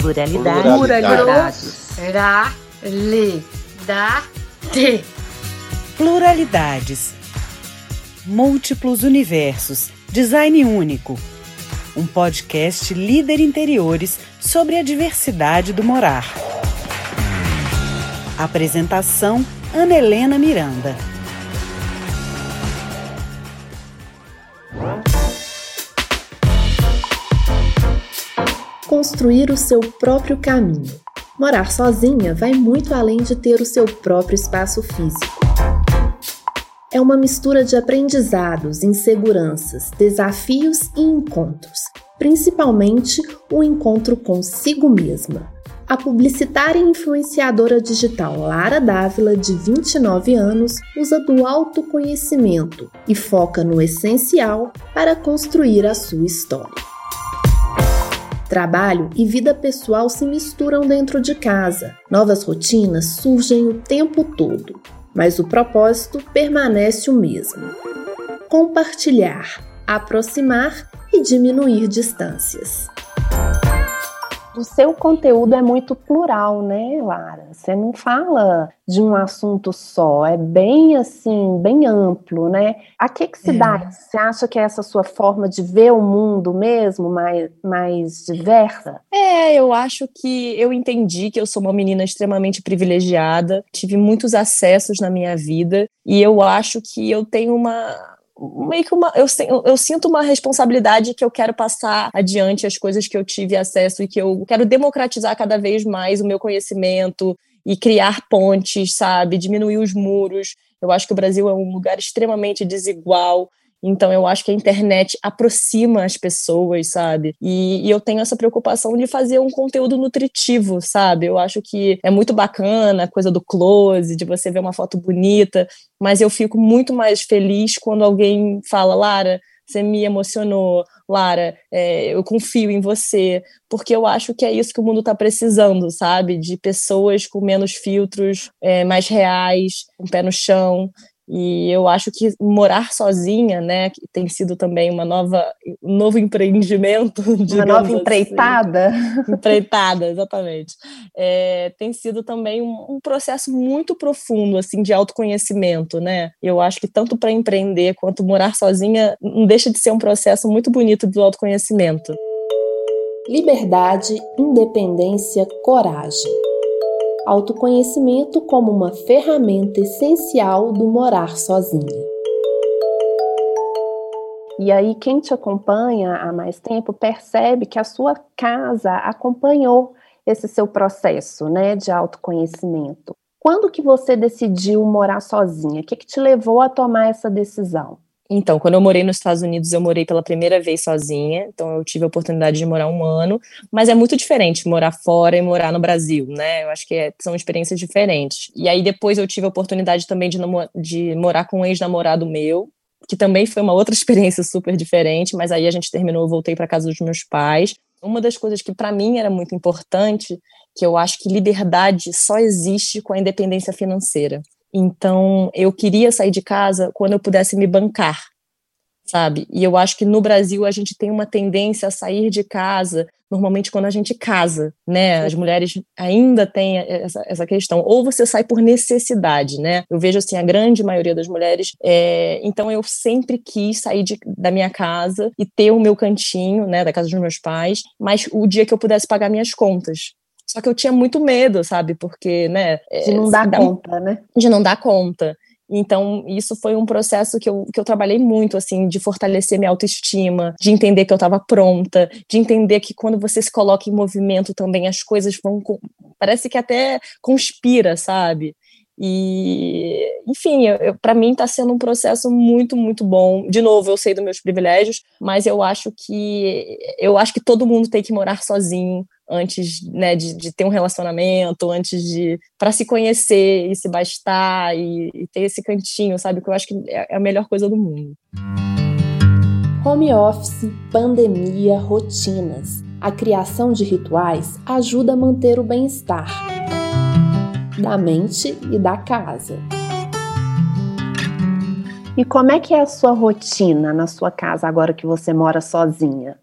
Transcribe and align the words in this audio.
Pluralidade. 0.00 0.62
Pluralidades. 0.62 1.90
Pluralidade. 2.80 5.04
Pluralidades. 5.96 7.12
Múltiplos 8.24 9.02
universos. 9.02 9.90
Design 10.08 10.64
único. 10.64 11.18
Um 11.94 12.06
podcast 12.06 12.94
líder 12.94 13.40
interiores 13.40 14.18
sobre 14.40 14.78
a 14.78 14.82
diversidade 14.82 15.74
do 15.74 15.84
morar. 15.84 16.32
Apresentação: 18.38 19.44
Ana 19.74 19.94
Helena 19.94 20.38
Miranda. 20.38 20.96
Construir 29.00 29.50
o 29.50 29.56
seu 29.56 29.80
próprio 29.80 30.36
caminho. 30.36 30.92
Morar 31.38 31.70
sozinha 31.72 32.34
vai 32.34 32.52
muito 32.52 32.92
além 32.92 33.16
de 33.16 33.34
ter 33.34 33.58
o 33.58 33.64
seu 33.64 33.86
próprio 33.86 34.34
espaço 34.34 34.82
físico. 34.82 35.40
É 36.92 37.00
uma 37.00 37.16
mistura 37.16 37.64
de 37.64 37.76
aprendizados, 37.76 38.82
inseguranças, 38.82 39.90
desafios 39.96 40.90
e 40.94 41.00
encontros, 41.00 41.80
principalmente 42.18 43.22
o 43.50 43.64
encontro 43.64 44.18
consigo 44.18 44.90
mesma. 44.90 45.50
A 45.88 45.96
publicitária 45.96 46.78
e 46.78 46.90
influenciadora 46.90 47.80
digital 47.80 48.38
Lara 48.38 48.82
Dávila, 48.82 49.34
de 49.34 49.54
29 49.54 50.34
anos, 50.34 50.74
usa 50.98 51.18
do 51.20 51.46
autoconhecimento 51.46 52.90
e 53.08 53.14
foca 53.14 53.64
no 53.64 53.80
essencial 53.80 54.70
para 54.92 55.16
construir 55.16 55.86
a 55.86 55.94
sua 55.94 56.26
história. 56.26 56.89
Trabalho 58.50 59.10
e 59.14 59.24
vida 59.24 59.54
pessoal 59.54 60.10
se 60.10 60.26
misturam 60.26 60.80
dentro 60.80 61.20
de 61.20 61.36
casa. 61.36 61.96
Novas 62.10 62.42
rotinas 62.42 63.06
surgem 63.06 63.68
o 63.68 63.74
tempo 63.74 64.24
todo, 64.24 64.80
mas 65.14 65.38
o 65.38 65.46
propósito 65.46 66.20
permanece 66.34 67.08
o 67.08 67.14
mesmo: 67.14 67.62
compartilhar, 68.48 69.62
aproximar 69.86 70.90
e 71.12 71.22
diminuir 71.22 71.86
distâncias 71.86 72.89
o 74.60 74.64
seu 74.64 74.92
conteúdo 74.92 75.54
é 75.54 75.62
muito 75.62 75.94
plural, 75.96 76.62
né, 76.62 77.00
Lara? 77.02 77.48
Você 77.52 77.74
não 77.74 77.92
fala 77.92 78.68
de 78.86 79.00
um 79.00 79.14
assunto 79.14 79.72
só, 79.72 80.26
é 80.26 80.36
bem 80.36 80.96
assim, 80.96 81.58
bem 81.62 81.86
amplo, 81.86 82.48
né? 82.48 82.76
A 82.98 83.08
que 83.08 83.26
que 83.26 83.38
se 83.38 83.50
é. 83.50 83.52
dá? 83.54 83.90
Você 83.90 84.18
acha 84.18 84.46
que 84.46 84.58
é 84.58 84.62
essa 84.62 84.82
sua 84.82 85.02
forma 85.02 85.48
de 85.48 85.62
ver 85.62 85.92
o 85.92 86.02
mundo 86.02 86.52
mesmo 86.52 87.08
mais, 87.08 87.50
mais 87.64 88.24
diversa? 88.26 89.00
É, 89.12 89.54
eu 89.54 89.72
acho 89.72 90.06
que 90.14 90.60
eu 90.60 90.72
entendi 90.72 91.30
que 91.30 91.40
eu 91.40 91.46
sou 91.46 91.62
uma 91.62 91.72
menina 91.72 92.04
extremamente 92.04 92.60
privilegiada, 92.60 93.64
tive 93.72 93.96
muitos 93.96 94.34
acessos 94.34 94.98
na 95.00 95.08
minha 95.08 95.36
vida 95.36 95.88
e 96.04 96.20
eu 96.20 96.42
acho 96.42 96.80
que 96.82 97.10
eu 97.10 97.24
tenho 97.24 97.54
uma 97.54 98.18
meio 98.40 98.84
que 98.84 98.94
uma. 98.94 99.12
Eu, 99.14 99.26
eu 99.66 99.76
sinto 99.76 100.08
uma 100.08 100.22
responsabilidade 100.22 101.14
que 101.14 101.24
eu 101.24 101.30
quero 101.30 101.52
passar 101.52 102.10
adiante 102.14 102.66
as 102.66 102.78
coisas 102.78 103.06
que 103.06 103.16
eu 103.16 103.24
tive 103.24 103.56
acesso 103.56 104.02
e 104.02 104.08
que 104.08 104.20
eu 104.20 104.44
quero 104.46 104.64
democratizar 104.64 105.36
cada 105.36 105.58
vez 105.58 105.84
mais 105.84 106.20
o 106.20 106.26
meu 106.26 106.38
conhecimento 106.38 107.38
e 107.66 107.76
criar 107.76 108.26
pontes, 108.28 108.94
sabe? 108.94 109.36
Diminuir 109.36 109.76
os 109.76 109.92
muros. 109.92 110.56
Eu 110.80 110.90
acho 110.90 111.06
que 111.06 111.12
o 111.12 111.16
Brasil 111.16 111.48
é 111.48 111.52
um 111.52 111.72
lugar 111.72 111.98
extremamente 111.98 112.64
desigual 112.64 113.50
então 113.82 114.12
eu 114.12 114.26
acho 114.26 114.44
que 114.44 114.50
a 114.50 114.54
internet 114.54 115.18
aproxima 115.22 116.04
as 116.04 116.16
pessoas, 116.16 116.88
sabe? 116.88 117.34
E, 117.40 117.86
e, 117.86 117.90
eu 117.90 118.00
tenho 118.00 118.20
essa 118.20 118.36
preocupação 118.36 118.96
de 118.96 119.06
fazer 119.06 119.38
um 119.38 119.50
conteúdo 119.50 119.96
nutritivo, 119.96 120.80
sabe? 120.80 121.26
Eu 121.26 121.38
acho 121.38 121.60
que 121.62 121.98
é 122.04 122.10
muito 122.10 122.32
bacana 122.32 123.04
a 123.04 123.08
coisa 123.08 123.30
do 123.30 123.40
close, 123.40 124.16
de 124.16 124.24
você 124.24 124.50
ver 124.50 124.60
uma 124.60 124.72
foto 124.72 124.98
bonita, 124.98 125.66
mas 126.00 126.20
eu 126.20 126.30
fico 126.30 126.58
muito 126.58 126.92
mais 126.92 127.22
feliz 127.22 127.76
quando 127.78 128.04
alguém 128.04 128.60
fala, 128.68 128.94
Lara, 128.94 129.40
você 129.70 129.82
me 129.82 130.04
emocionou, 130.04 130.84
Lara, 131.08 131.56
é, 131.72 132.14
eu 132.14 132.24
confio 132.24 132.70
em 132.70 132.80
você, 132.80 133.42
porque 133.68 133.94
eu 133.94 134.06
acho 134.06 134.34
que 134.34 134.44
é 134.44 134.52
isso 134.52 134.72
que 134.72 134.80
o 134.80 134.82
mundo 134.82 135.00
está 135.00 135.14
precisando, 135.14 135.90
sabe? 135.90 136.38
De 136.38 136.56
pessoas 136.56 137.26
com 137.26 137.40
menos 137.40 137.72
filtros, 137.72 138.50
é, 138.60 138.84
mais 138.84 139.08
reais, 139.08 139.84
com 139.96 140.04
um 140.04 140.08
pé 140.08 140.22
no 140.22 140.32
chão. 140.32 140.90
E 141.32 141.70
eu 141.70 141.86
acho 141.86 142.10
que 142.10 142.34
morar 142.40 142.92
sozinha, 142.92 143.60
né, 143.60 143.92
tem 144.12 144.26
sido 144.28 144.56
também 144.56 144.90
uma 144.90 145.04
nova, 145.04 145.44
um 145.80 145.96
novo 145.96 146.18
empreendimento. 146.18 147.22
Uma 147.50 147.64
nova 147.64 147.86
assim. 147.86 147.96
empreitada. 147.96 148.92
empreitada, 149.28 150.08
exatamente. 150.08 150.74
É, 151.16 151.72
tem 151.78 151.92
sido 151.92 152.22
também 152.22 152.60
um, 152.60 152.86
um, 152.88 153.00
processo 153.00 153.52
muito 153.52 153.94
profundo, 153.94 154.56
assim, 154.58 154.82
de 154.82 154.92
autoconhecimento, 154.92 156.00
né? 156.00 156.32
Eu 156.42 156.60
acho 156.60 156.80
que 156.80 156.88
tanto 156.88 157.16
para 157.16 157.30
empreender 157.30 157.94
quanto 157.94 158.24
morar 158.24 158.54
sozinha 158.54 159.16
não 159.20 159.46
deixa 159.46 159.70
de 159.70 159.78
ser 159.78 159.92
um 159.92 159.98
processo 159.98 160.48
muito 160.48 160.70
bonito 160.70 161.06
do 161.06 161.22
autoconhecimento. 161.22 162.14
Liberdade, 163.28 164.16
independência, 164.38 165.46
coragem 165.62 166.49
autoconhecimento 167.30 168.40
como 168.40 168.72
uma 168.72 168.92
ferramenta 168.92 169.78
essencial 169.78 170.72
do 170.72 170.84
morar 170.88 171.36
sozinha. 171.36 172.04
E 174.58 174.72
aí, 174.72 174.96
quem 174.96 175.20
te 175.20 175.32
acompanha 175.32 176.16
há 176.16 176.32
mais 176.32 176.58
tempo 176.58 176.92
percebe 176.92 177.66
que 177.66 177.78
a 177.78 177.84
sua 177.84 178.16
casa 178.36 178.92
acompanhou 178.96 179.94
esse 180.26 180.48
seu 180.48 180.66
processo 180.66 181.48
né, 181.48 181.76
de 181.76 181.92
autoconhecimento. 181.92 183.14
Quando 183.38 183.70
que 183.70 183.80
você 183.80 184.16
decidiu 184.16 184.84
morar 184.84 185.20
sozinha? 185.20 185.82
O 185.82 185.84
que, 185.84 185.94
que 185.94 186.06
te 186.06 186.18
levou 186.18 186.60
a 186.60 186.68
tomar 186.68 187.10
essa 187.10 187.30
decisão? 187.30 187.98
Então, 188.32 188.60
quando 188.60 188.74
eu 188.74 188.80
morei 188.80 189.02
nos 189.02 189.16
Estados 189.16 189.42
Unidos, 189.42 189.72
eu 189.72 189.80
morei 189.80 190.04
pela 190.04 190.22
primeira 190.22 190.60
vez 190.60 190.84
sozinha, 190.84 191.46
então 191.48 191.74
eu 191.74 191.84
tive 191.84 192.04
a 192.04 192.06
oportunidade 192.06 192.58
de 192.58 192.64
morar 192.64 192.86
um 192.86 193.02
ano, 193.02 193.40
mas 193.72 193.88
é 193.88 193.94
muito 193.94 194.16
diferente 194.16 194.68
morar 194.68 194.92
fora 194.92 195.36
e 195.36 195.42
morar 195.42 195.72
no 195.72 195.80
Brasil, 195.80 196.26
né? 196.28 196.62
Eu 196.62 196.70
acho 196.70 196.86
que 196.86 196.94
é, 196.94 197.12
são 197.20 197.34
experiências 197.34 197.80
diferentes. 197.80 198.52
E 198.54 198.68
aí 198.68 198.84
depois 198.84 199.18
eu 199.18 199.26
tive 199.26 199.46
a 199.46 199.48
oportunidade 199.48 200.06
também 200.06 200.28
de, 200.28 200.38
de 200.76 201.12
morar 201.16 201.44
com 201.46 201.60
um 201.60 201.64
ex-namorado 201.64 202.24
meu, 202.24 202.70
que 203.08 203.16
também 203.16 203.46
foi 203.46 203.64
uma 203.64 203.72
outra 203.72 203.92
experiência 203.96 204.44
super 204.44 204.76
diferente, 204.76 205.34
mas 205.34 205.50
aí 205.50 205.66
a 205.66 205.70
gente 205.72 205.90
terminou, 205.90 206.22
eu 206.22 206.28
voltei 206.28 206.54
para 206.54 206.68
casa 206.68 206.88
dos 206.88 207.00
meus 207.00 207.24
pais. 207.24 207.74
Uma 208.00 208.20
das 208.20 208.36
coisas 208.36 208.62
que 208.62 208.72
para 208.72 208.92
mim 208.92 209.18
era 209.18 209.28
muito 209.28 209.56
importante, 209.56 210.38
que 210.76 210.86
eu 210.86 210.96
acho 210.96 211.18
que 211.18 211.28
liberdade 211.28 212.12
só 212.14 212.38
existe 212.38 213.02
com 213.02 213.12
a 213.12 213.18
independência 213.18 213.72
financeira. 213.72 214.40
Então, 214.72 215.50
eu 215.54 215.72
queria 215.72 216.12
sair 216.12 216.30
de 216.30 216.42
casa 216.42 216.90
quando 216.94 217.12
eu 217.12 217.18
pudesse 217.18 217.56
me 217.56 217.66
bancar, 217.66 218.22
sabe? 219.04 219.46
E 219.50 219.62
eu 219.64 219.76
acho 219.76 219.96
que 219.96 220.04
no 220.04 220.20
Brasil 220.20 220.64
a 220.64 220.70
gente 220.70 220.96
tem 220.96 221.10
uma 221.10 221.26
tendência 221.26 221.88
a 221.88 221.90
sair 221.90 222.30
de 222.30 222.44
casa 222.44 223.08
normalmente 223.30 223.70
quando 223.70 223.84
a 223.84 223.90
gente 223.90 224.12
casa, 224.12 224.74
né? 224.86 225.24
As 225.24 225.34
mulheres 225.34 225.80
ainda 225.96 226.46
têm 226.46 226.78
essa, 226.78 227.22
essa 227.26 227.46
questão. 227.46 227.80
Ou 227.80 228.02
você 228.02 228.26
sai 228.26 228.42
por 228.42 228.60
necessidade, 228.60 229.58
né? 229.58 229.84
Eu 229.88 229.98
vejo 230.00 230.18
assim, 230.18 230.36
a 230.36 230.42
grande 230.42 230.82
maioria 230.82 231.14
das 231.14 231.28
mulheres. 231.28 231.72
É... 231.82 232.40
Então 232.42 232.70
eu 232.70 232.82
sempre 232.82 233.38
quis 233.38 233.80
sair 233.80 234.02
de, 234.02 234.18
da 234.36 234.50
minha 234.50 234.68
casa 234.68 235.30
e 235.38 235.46
ter 235.46 235.70
o 235.70 235.78
meu 235.78 235.94
cantinho, 235.94 236.66
né? 236.66 236.84
Da 236.84 236.92
casa 236.92 237.08
dos 237.08 237.20
meus 237.20 237.38
pais, 237.38 237.82
mas 237.98 238.28
o 238.32 238.46
dia 238.46 238.66
que 238.66 238.74
eu 238.74 238.78
pudesse 238.78 239.06
pagar 239.06 239.30
minhas 239.30 239.52
contas. 239.52 240.14
Só 240.50 240.60
que 240.60 240.68
eu 240.68 240.74
tinha 240.74 240.92
muito 240.92 241.20
medo, 241.20 241.62
sabe? 241.62 241.94
Porque, 241.94 242.48
né? 242.48 242.80
De 243.04 243.14
não 243.14 243.30
dar 243.30 243.48
conta, 243.48 244.00
né? 244.00 244.18
De 244.36 244.48
não 244.48 244.60
dar 244.60 244.80
conta. 244.80 245.36
Então, 245.70 246.24
isso 246.26 246.56
foi 246.56 246.74
um 246.74 246.84
processo 246.84 247.38
que 247.38 247.48
eu, 247.48 247.64
que 247.72 247.78
eu 247.78 247.84
trabalhei 247.84 248.18
muito, 248.18 248.56
assim, 248.56 248.88
de 248.88 248.98
fortalecer 248.98 249.56
minha 249.56 249.70
autoestima, 249.70 250.56
de 250.60 250.72
entender 250.72 251.04
que 251.04 251.12
eu 251.12 251.16
estava 251.16 251.38
pronta, 251.38 252.10
de 252.28 252.36
entender 252.36 252.80
que 252.80 252.92
quando 252.92 253.20
você 253.20 253.40
se 253.40 253.52
coloca 253.52 253.88
em 253.88 253.92
movimento 253.92 254.52
também, 254.52 254.88
as 254.88 255.04
coisas 255.04 255.38
vão. 255.40 255.62
Parece 256.18 256.48
que 256.48 256.58
até 256.58 256.98
conspira, 257.22 257.96
sabe? 257.96 258.56
E, 259.02 260.04
enfim, 260.26 260.64
para 261.00 261.14
mim 261.14 261.30
está 261.30 261.46
sendo 261.46 261.72
um 261.72 261.78
processo 261.78 262.30
muito, 262.30 262.76
muito 262.76 263.04
bom. 263.04 263.48
De 263.48 263.62
novo, 263.62 263.90
eu 263.90 263.96
sei 263.96 264.12
dos 264.12 264.22
meus 264.24 264.40
privilégios, 264.40 265.02
mas 265.18 265.46
eu 265.46 265.62
acho 265.62 265.90
que 265.96 266.76
eu 266.98 267.16
acho 267.16 267.32
que 267.32 267.42
todo 267.42 267.66
mundo 267.66 267.88
tem 267.88 268.02
que 268.02 268.12
morar 268.12 268.42
sozinho 268.42 269.06
antes 269.30 269.80
né, 269.90 270.16
de, 270.16 270.34
de 270.36 270.52
ter 270.52 270.64
um 270.64 270.68
relacionamento, 270.68 271.70
antes 271.70 272.02
de 272.02 272.38
para 272.58 272.72
se 272.72 272.84
conhecer 272.84 273.70
e 273.70 273.76
se 273.76 273.88
bastar 273.88 274.76
e, 274.76 275.10
e, 275.14 275.26
ter 275.28 275.42
esse 275.42 275.62
cantinho, 275.62 276.18
sabe? 276.18 276.40
Que 276.40 276.50
eu 276.50 276.54
acho 276.54 276.66
que 276.66 276.74
é, 276.88 277.14
é 277.14 277.16
a 277.16 277.20
melhor 277.20 277.48
coisa 277.48 277.68
do 277.68 277.76
mundo. 277.76 278.14
Home 279.84 280.12
office, 280.12 280.70
pandemia, 280.90 281.78
rotinas. 281.78 282.82
A 283.00 283.10
criação 283.10 283.72
de 283.72 283.82
rituais 283.82 284.58
ajuda 284.66 285.14
a 285.14 285.16
manter 285.16 285.58
o 285.58 285.62
bem-estar 285.62 286.28
da 287.80 287.96
mente 287.96 288.58
e 288.70 288.78
da 288.78 288.98
casa. 288.98 289.58
E 292.16 292.24
como 292.24 292.52
é 292.52 292.60
que 292.60 292.74
é 292.74 292.82
a 292.82 292.86
sua 292.86 293.12
rotina 293.12 293.92
na 293.94 294.06
sua 294.06 294.30
casa 294.30 294.68
agora 294.68 294.92
que 294.92 295.06
você 295.06 295.32
mora 295.32 295.60
sozinha? 295.60 296.38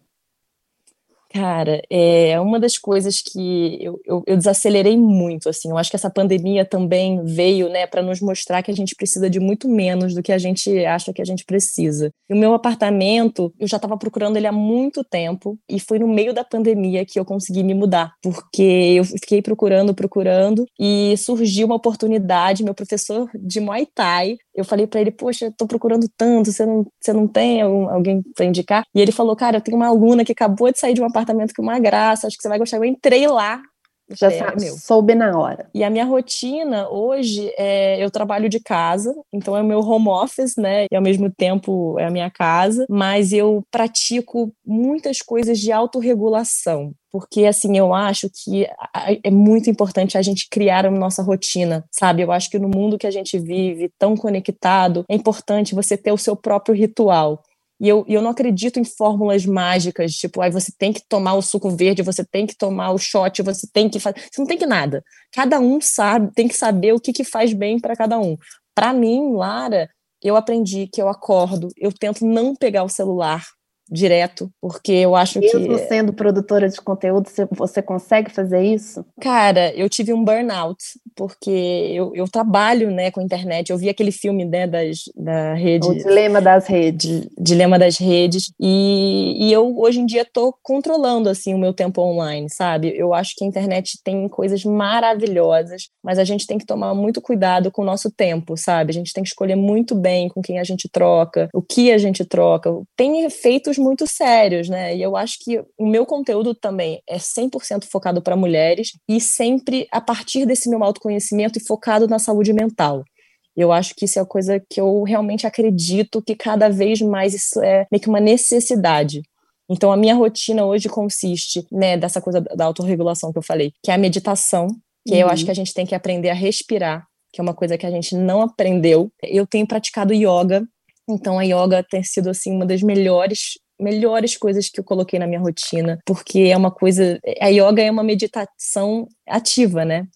Cara, 1.38 1.84
é 1.88 2.40
uma 2.40 2.60
das 2.60 2.80
coisas 2.80 3.22
que 3.22 3.78
eu, 3.80 4.02
eu, 4.04 4.24
eu, 4.26 4.36
desacelerei 4.36 4.98
muito, 4.98 5.48
assim. 5.48 5.70
Eu 5.70 5.78
acho 5.78 5.88
que 5.88 5.96
essa 5.96 6.10
pandemia 6.10 6.66
também 6.66 7.24
veio, 7.24 7.70
né, 7.70 7.86
para 7.86 8.02
nos 8.02 8.20
mostrar 8.20 8.64
que 8.64 8.72
a 8.72 8.74
gente 8.74 8.96
precisa 8.96 9.30
de 9.30 9.40
muito 9.40 9.70
menos 9.70 10.16
do 10.16 10.24
que 10.24 10.32
a 10.32 10.40
gente 10.40 10.84
acha 10.84 11.14
que 11.14 11.22
a 11.22 11.26
gente 11.26 11.46
precisa. 11.46 12.12
E 12.28 12.34
o 12.34 12.38
meu 12.38 12.56
apartamento, 12.56 13.54
eu 13.60 13.68
já 13.68 13.78
estava 13.78 13.96
procurando 13.96 14.36
ele 14.36 14.48
há 14.48 14.52
muito 14.52 15.04
tempo 15.04 15.60
e 15.70 15.80
foi 15.80 16.00
no 16.00 16.08
meio 16.08 16.34
da 16.34 16.44
pandemia 16.44 17.06
que 17.06 17.20
eu 17.20 17.26
consegui 17.26 17.62
me 17.62 17.76
mudar, 17.76 18.14
porque 18.20 18.96
eu 18.98 19.04
fiquei 19.04 19.40
procurando, 19.40 19.94
procurando 19.94 20.66
e 20.80 21.16
surgiu 21.18 21.68
uma 21.68 21.76
oportunidade. 21.76 22.64
Meu 22.64 22.74
professor 22.74 23.30
de 23.36 23.60
Muay 23.60 23.86
Thai, 23.94 24.38
eu 24.58 24.66
falei 24.66 24.88
para 24.88 25.00
ele, 25.00 25.12
poxa, 25.12 25.48
estou 25.48 25.68
procurando 25.68 26.10
tanto, 26.18 26.52
você 26.52 26.66
não, 26.66 26.86
você 27.00 27.14
não 27.14 27.28
tem 27.28 27.62
algum, 27.62 27.88
alguém 27.90 28.24
para 28.36 28.46
indicar? 28.46 28.84
E 28.94 29.00
ele 29.00 29.12
falou, 29.12 29.36
cara, 29.36 29.58
eu 29.58 29.62
tenho 29.62 29.78
uma 29.78 29.88
aluna 29.88 30.26
que 30.26 30.32
acabou 30.32 30.72
de 30.72 30.80
sair 30.80 30.96
de 30.96 31.02
um 31.02 31.06
apartamento 31.06 31.54
com 31.56 31.62
uma 31.62 31.80
graça, 31.80 32.26
acho 32.26 32.36
que 32.36 32.42
você 32.42 32.50
vai 32.50 32.58
gostar. 32.58 32.78
Eu 32.78 32.86
entrei 32.86 33.28
lá, 33.28 33.62
já 34.10 34.28
é, 34.28 34.40
sabe, 34.40 34.62
meu. 34.62 34.76
soube 34.76 35.14
na 35.14 35.38
hora. 35.38 35.70
E 35.74 35.84
a 35.84 35.90
minha 35.90 36.06
rotina 36.06 36.90
hoje 36.90 37.52
é 37.58 38.04
eu 38.04 38.10
trabalho 38.10 38.50
de 38.50 38.60
casa, 38.60 39.14
então 39.34 39.56
é 39.56 39.62
o 39.62 39.66
meu 39.66 39.80
home 39.80 40.08
office, 40.08 40.56
né? 40.58 40.86
E 40.92 40.96
ao 40.96 41.02
mesmo 41.02 41.30
tempo 41.30 42.00
é 42.00 42.06
a 42.06 42.12
minha 42.12 42.32
casa, 42.32 42.86
mas 42.90 43.34
eu 43.34 43.64
pratico 43.70 44.52
muitas 44.66 45.20
coisas 45.22 45.60
de 45.60 45.72
autorregulação. 45.72 46.94
Porque, 47.12 47.46
assim, 47.46 47.78
eu 47.78 47.94
acho 47.94 48.30
que 48.30 48.68
é 49.24 49.32
muito 49.32 49.70
importante 49.70 50.18
a 50.18 50.22
gente 50.22 50.48
criar 50.50 50.86
a 50.86 50.92
nossa 50.92 51.24
rotina, 51.24 51.86
sabe? 51.92 52.22
Eu 52.22 52.32
acho 52.32 52.50
que 52.50 52.60
no 52.60 52.68
mundo 52.68 52.98
que 52.98 53.08
a 53.08 53.12
gente 53.12 53.40
vive, 53.40 53.92
tão 53.98 54.16
conectado, 54.16 55.06
é 55.10 55.16
importante 55.16 55.74
você 55.74 55.98
ter 55.98 56.12
o 56.12 56.18
seu 56.18 56.36
próprio 56.36 56.76
ritual. 56.76 57.42
E 57.80 57.88
eu, 57.88 58.04
eu 58.08 58.22
não 58.22 58.32
acredito 58.32 58.80
em 58.80 58.84
fórmulas 58.84 59.46
mágicas, 59.46 60.14
tipo, 60.14 60.42
aí 60.42 60.52
você 60.52 60.72
tem 60.78 60.92
que 60.92 61.02
tomar 61.08 61.36
o 61.36 61.42
suco 61.42 61.70
verde, 61.70 62.02
você 62.02 62.26
tem 62.26 62.46
que 62.46 62.58
tomar 62.58 62.92
o 62.92 62.98
shot, 62.98 63.42
você 63.44 63.68
tem 63.72 63.88
que 63.88 64.00
fazer. 64.00 64.20
Você 64.20 64.42
não 64.42 64.48
tem 64.48 64.58
que 64.58 64.66
nada. 64.66 65.04
Cada 65.32 65.60
um 65.60 65.80
sabe, 65.80 66.32
tem 66.34 66.48
que 66.48 66.56
saber 66.56 66.94
o 66.94 67.00
que, 67.00 67.14
que 67.14 67.24
faz 67.24 67.54
bem 67.54 67.80
para 67.80 67.96
cada 67.96 68.20
um. 68.20 68.36
Para 68.74 68.94
mim, 68.94 69.34
Lara, 69.34 69.90
eu 70.24 70.36
aprendi 70.36 70.88
que 70.88 71.02
eu 71.02 71.08
acordo, 71.08 71.70
eu 71.78 71.92
tento 71.94 72.26
não 72.26 72.56
pegar 72.56 72.84
o 72.84 72.90
celular 72.90 73.46
direto, 73.90 74.50
porque 74.62 74.92
eu 74.92 75.16
acho 75.16 75.40
Mesmo 75.40 75.60
que. 75.60 75.68
Mesmo 75.68 75.88
sendo 75.88 76.14
produtora 76.14 76.68
de 76.70 76.80
conteúdo, 76.82 77.30
você 77.52 77.82
consegue 77.82 78.32
fazer 78.32 78.62
isso? 78.62 79.06
Cara, 79.22 79.74
eu 79.76 79.90
tive 79.90 80.14
um 80.14 80.24
burnout, 80.24 80.84
porque 81.16 81.50
eu, 81.50 82.14
eu 82.16 82.28
trabalho 82.28 82.92
né, 82.92 83.12
com 83.12 83.22
internet. 83.22 83.70
Eu 83.70 83.78
vi 83.78 83.90
aquele 83.90 84.12
filme 84.12 84.46
né, 84.46 84.68
das, 84.68 85.04
da 85.16 85.54
rede. 85.54 85.88
O 85.88 85.94
Dilema 85.96 86.42
das 86.42 86.68
Redes. 86.68 87.28
Dilema 87.40 87.80
das 87.80 87.98
Redes. 87.98 88.52
E, 88.60 89.48
e 89.48 89.52
eu, 89.52 89.78
hoje 89.78 90.00
em 90.00 90.06
dia, 90.06 90.22
estou 90.22 90.54
controlando 90.62 91.30
assim, 91.30 91.54
o 91.54 91.58
meu 91.58 91.74
tempo 91.74 92.02
online, 92.02 92.48
sabe? 92.50 92.94
Eu 92.96 93.14
acho 93.14 93.36
que 93.36 93.44
a 93.44 93.48
internet 93.48 94.00
tem 94.04 94.28
coisas 94.28 94.64
maravilhosas, 94.64 95.90
mas 96.04 96.20
a 96.20 96.24
gente 96.24 96.46
tem 96.46 96.58
que 96.58 96.66
tomar 96.66 96.94
muito 96.94 97.22
cuidado 97.22 97.72
com 97.72 97.82
o 97.82 97.86
nosso 97.86 98.12
tempo, 98.12 98.58
sabe? 98.58 98.92
A 98.92 98.94
gente 98.94 99.14
tem 99.14 99.24
que 99.24 99.30
escolher 99.30 99.56
muito 99.56 99.96
bem 99.96 100.30
com 100.30 100.42
quem 100.42 100.60
a 100.60 100.64
gente 100.64 100.90
troca, 100.90 101.50
o 101.54 101.62
que 101.62 101.92
a 101.92 101.98
gente 101.98 102.26
troca. 102.26 102.70
Tem 102.96 103.24
efeitos 103.24 103.77
muito 103.78 104.08
sérios, 104.08 104.70
né? 104.70 104.96
E 104.96 105.02
eu 105.02 105.16
acho 105.16 105.38
que 105.40 105.64
o 105.78 105.86
meu 105.86 106.06
conteúdo 106.06 106.54
também 106.54 107.02
é 107.08 107.18
100% 107.18 107.86
focado 107.86 108.22
para 108.22 108.36
mulheres 108.36 108.92
e 109.08 109.20
sempre 109.20 109.88
a 109.92 110.02
partir 110.02 110.46
desse 110.46 110.70
meu 110.70 110.84
autoconhecimento 110.84 111.58
e 111.58 111.66
focado 111.66 112.08
na 112.08 112.20
saúde 112.20 112.54
mental. 112.54 113.04
Eu 113.56 113.72
acho 113.72 113.96
que 113.96 114.06
isso 114.06 114.20
é 114.20 114.22
a 114.22 114.26
coisa 114.26 114.64
que 114.70 114.80
eu 114.80 115.02
realmente 115.02 115.48
acredito 115.48 116.22
que 116.22 116.36
cada 116.36 116.70
vez 116.70 117.02
mais 117.02 117.34
isso 117.34 117.60
é 117.62 117.88
meio 117.92 118.02
que 118.02 118.08
uma 118.08 118.20
necessidade. 118.20 119.24
Então, 119.70 119.92
a 119.92 119.98
minha 119.98 120.16
rotina 120.16 120.64
hoje 120.64 120.88
consiste, 120.88 121.66
né, 121.72 121.98
dessa 121.98 122.22
coisa 122.22 122.40
da 122.40 122.66
autorregulação 122.66 123.32
que 123.32 123.38
eu 123.38 123.44
falei, 123.44 123.74
que 123.84 123.92
é 123.92 123.94
a 123.94 123.98
meditação, 123.98 124.68
que 125.06 125.14
uhum. 125.14 125.22
eu 125.22 125.28
acho 125.28 125.44
que 125.44 125.52
a 125.52 125.56
gente 125.56 125.74
tem 125.74 125.86
que 125.86 125.96
aprender 125.96 126.30
a 126.30 126.34
respirar, 126.34 127.06
que 127.34 127.42
é 127.42 127.44
uma 127.44 127.54
coisa 127.54 127.78
que 127.78 127.86
a 127.86 127.92
gente 127.92 128.16
não 128.16 128.42
aprendeu. 128.42 129.12
Eu 129.22 129.46
tenho 129.46 129.68
praticado 129.68 130.14
yoga, 130.14 130.66
então 131.10 131.40
a 131.40 131.44
yoga 131.44 131.84
tem 131.84 132.04
sido 132.04 132.30
assim 132.30 132.52
uma 132.52 132.66
das 132.66 132.82
melhores 132.82 133.58
melhores 133.80 134.38
coisas 134.38 134.70
que 134.70 134.80
eu 134.80 134.84
coloquei 134.84 135.20
na 135.20 135.28
minha 135.28 135.40
rotina, 135.40 136.00
porque 136.06 136.40
é 136.40 136.58
uma 136.58 136.72
coisa. 136.72 137.20
A 137.40 137.48
yoga 137.48 137.82
é 137.82 137.92
uma 137.92 138.04
meditação 138.04 139.08
ativa, 139.28 139.86
né? 139.86 140.08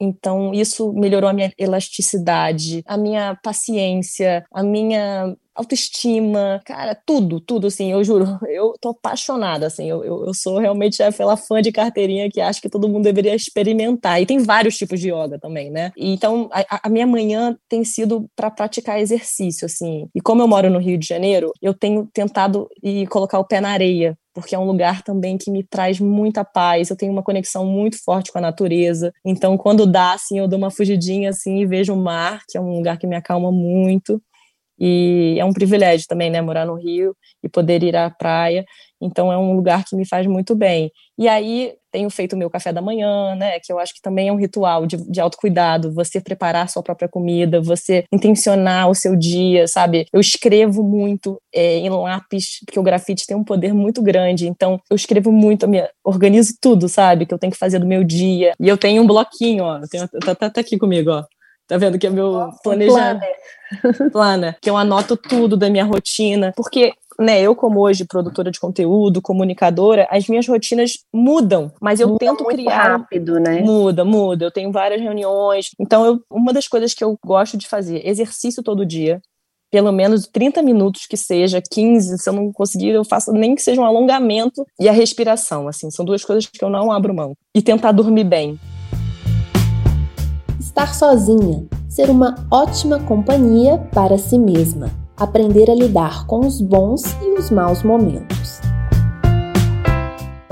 Então, 0.00 0.52
isso 0.52 0.92
melhorou 0.92 1.30
a 1.30 1.32
minha 1.32 1.52
elasticidade, 1.56 2.82
a 2.86 2.96
minha 2.96 3.38
paciência, 3.42 4.44
a 4.52 4.62
minha 4.62 5.34
autoestima, 5.54 6.60
cara, 6.64 6.94
tudo, 7.06 7.40
tudo, 7.40 7.66
assim, 7.66 7.92
eu 7.92 8.02
juro, 8.02 8.24
eu 8.48 8.74
tô 8.80 8.90
apaixonada, 8.90 9.66
assim, 9.66 9.88
eu, 9.88 10.04
eu, 10.04 10.26
eu 10.26 10.34
sou 10.34 10.58
realmente 10.58 11.02
aquela 11.02 11.36
fã 11.36 11.62
de 11.62 11.70
carteirinha 11.70 12.30
que 12.30 12.40
acho 12.40 12.60
que 12.60 12.68
todo 12.68 12.88
mundo 12.88 13.04
deveria 13.04 13.34
experimentar, 13.34 14.20
e 14.20 14.26
tem 14.26 14.38
vários 14.38 14.76
tipos 14.76 15.00
de 15.00 15.10
yoga 15.10 15.38
também, 15.38 15.70
né, 15.70 15.92
então 15.96 16.48
a, 16.52 16.80
a 16.86 16.88
minha 16.88 17.06
manhã 17.06 17.56
tem 17.68 17.84
sido 17.84 18.26
para 18.34 18.50
praticar 18.50 19.00
exercício, 19.00 19.66
assim, 19.66 20.08
e 20.14 20.20
como 20.20 20.42
eu 20.42 20.48
moro 20.48 20.68
no 20.70 20.78
Rio 20.78 20.98
de 20.98 21.06
Janeiro, 21.06 21.52
eu 21.62 21.72
tenho 21.72 22.08
tentado 22.12 22.68
e 22.82 23.06
colocar 23.06 23.38
o 23.38 23.46
pé 23.46 23.60
na 23.60 23.70
areia, 23.70 24.16
porque 24.34 24.54
é 24.54 24.58
um 24.58 24.64
lugar 24.64 25.02
também 25.02 25.38
que 25.38 25.48
me 25.48 25.62
traz 25.62 26.00
muita 26.00 26.44
paz. 26.44 26.90
Eu 26.90 26.96
tenho 26.96 27.12
uma 27.12 27.22
conexão 27.22 27.64
muito 27.64 28.02
forte 28.02 28.32
com 28.32 28.38
a 28.38 28.40
natureza. 28.40 29.12
Então, 29.24 29.56
quando 29.56 29.86
dá, 29.86 30.12
assim, 30.12 30.40
eu 30.40 30.48
dou 30.48 30.58
uma 30.58 30.72
fugidinha 30.72 31.30
assim 31.30 31.60
e 31.60 31.66
vejo 31.66 31.94
o 31.94 31.96
mar, 31.96 32.42
que 32.48 32.58
é 32.58 32.60
um 32.60 32.74
lugar 32.74 32.98
que 32.98 33.06
me 33.06 33.14
acalma 33.14 33.52
muito. 33.52 34.20
E 34.78 35.36
é 35.38 35.44
um 35.44 35.52
privilégio 35.52 36.06
também, 36.08 36.30
né, 36.30 36.40
morar 36.40 36.66
no 36.66 36.74
Rio 36.74 37.16
e 37.42 37.48
poder 37.48 37.82
ir 37.82 37.96
à 37.96 38.10
praia. 38.10 38.64
Então 39.00 39.32
é 39.32 39.36
um 39.36 39.54
lugar 39.54 39.84
que 39.84 39.94
me 39.94 40.06
faz 40.06 40.26
muito 40.26 40.54
bem. 40.54 40.90
E 41.18 41.28
aí 41.28 41.74
tenho 41.92 42.10
feito 42.10 42.32
o 42.32 42.36
meu 42.36 42.50
café 42.50 42.72
da 42.72 42.82
manhã, 42.82 43.36
né, 43.36 43.60
que 43.60 43.72
eu 43.72 43.78
acho 43.78 43.94
que 43.94 44.00
também 44.02 44.28
é 44.28 44.32
um 44.32 44.36
ritual 44.36 44.84
de, 44.84 44.96
de 44.96 45.20
autocuidado, 45.20 45.92
você 45.92 46.20
preparar 46.20 46.68
sua 46.68 46.82
própria 46.82 47.08
comida, 47.08 47.60
você 47.60 48.04
intencionar 48.10 48.90
o 48.90 48.94
seu 48.94 49.14
dia, 49.14 49.68
sabe? 49.68 50.06
Eu 50.12 50.20
escrevo 50.20 50.82
muito 50.82 51.40
é, 51.54 51.76
em 51.78 51.88
lápis, 51.88 52.58
porque 52.64 52.80
o 52.80 52.82
grafite 52.82 53.26
tem 53.26 53.36
um 53.36 53.44
poder 53.44 53.72
muito 53.72 54.02
grande, 54.02 54.48
então 54.48 54.80
eu 54.90 54.96
escrevo 54.96 55.30
muito, 55.30 55.68
me 55.68 55.88
organizo 56.02 56.54
tudo, 56.60 56.88
sabe? 56.88 57.26
Que 57.26 57.34
eu 57.34 57.38
tenho 57.38 57.52
que 57.52 57.58
fazer 57.58 57.78
do 57.78 57.86
meu 57.86 58.02
dia. 58.02 58.52
E 58.58 58.68
eu 58.68 58.76
tenho 58.76 59.02
um 59.02 59.06
bloquinho, 59.06 59.62
ó, 59.64 59.80
tá, 60.34 60.50
tá 60.50 60.60
aqui 60.60 60.76
comigo, 60.76 61.10
ó. 61.10 61.24
Tá 61.66 61.78
vendo 61.78 61.98
que 61.98 62.06
é 62.06 62.10
meu 62.10 62.50
planejamento? 62.62 63.24
Plana, 64.12 64.56
que 64.60 64.68
eu 64.68 64.76
anoto 64.76 65.16
tudo 65.16 65.56
da 65.56 65.70
minha 65.70 65.84
rotina, 65.84 66.52
porque 66.54 66.92
né, 67.18 67.40
eu 67.40 67.54
como 67.54 67.80
hoje 67.80 68.04
produtora 68.04 68.50
de 68.50 68.60
conteúdo, 68.60 69.22
comunicadora, 69.22 70.06
as 70.10 70.26
minhas 70.28 70.46
rotinas 70.46 70.92
mudam, 71.12 71.72
mas 71.80 72.00
eu 72.00 72.08
muda 72.08 72.18
tento 72.18 72.44
criar 72.44 72.98
rápido, 72.98 73.38
né? 73.38 73.60
Muda, 73.60 74.04
muda. 74.04 74.44
Eu 74.44 74.50
tenho 74.50 74.72
várias 74.72 75.00
reuniões. 75.00 75.70
Então, 75.78 76.04
eu, 76.04 76.20
uma 76.30 76.52
das 76.52 76.68
coisas 76.68 76.92
que 76.92 77.04
eu 77.04 77.16
gosto 77.24 77.56
de 77.56 77.68
fazer, 77.68 78.06
exercício 78.06 78.62
todo 78.62 78.84
dia, 78.84 79.20
pelo 79.70 79.92
menos 79.92 80.26
30 80.26 80.62
minutos 80.62 81.06
que 81.06 81.16
seja, 81.16 81.60
15, 81.60 82.18
se 82.18 82.28
eu 82.28 82.32
não 82.32 82.52
conseguir, 82.52 82.90
eu 82.90 83.04
faço 83.04 83.32
nem 83.32 83.54
que 83.54 83.62
seja 83.62 83.80
um 83.80 83.84
alongamento 83.84 84.64
e 84.78 84.88
a 84.88 84.92
respiração, 84.92 85.66
assim, 85.66 85.90
são 85.90 86.04
duas 86.04 86.24
coisas 86.24 86.46
que 86.46 86.64
eu 86.64 86.70
não 86.70 86.92
abro 86.92 87.14
mão. 87.14 87.34
E 87.54 87.62
tentar 87.62 87.92
dormir 87.92 88.24
bem. 88.24 88.58
Estar 90.76 90.92
sozinha, 90.92 91.68
ser 91.88 92.10
uma 92.10 92.34
ótima 92.50 92.98
companhia 92.98 93.78
para 93.94 94.18
si 94.18 94.36
mesma, 94.36 94.88
aprender 95.16 95.70
a 95.70 95.74
lidar 95.74 96.26
com 96.26 96.40
os 96.40 96.60
bons 96.60 97.04
e 97.22 97.38
os 97.38 97.48
maus 97.48 97.84
momentos. 97.84 98.60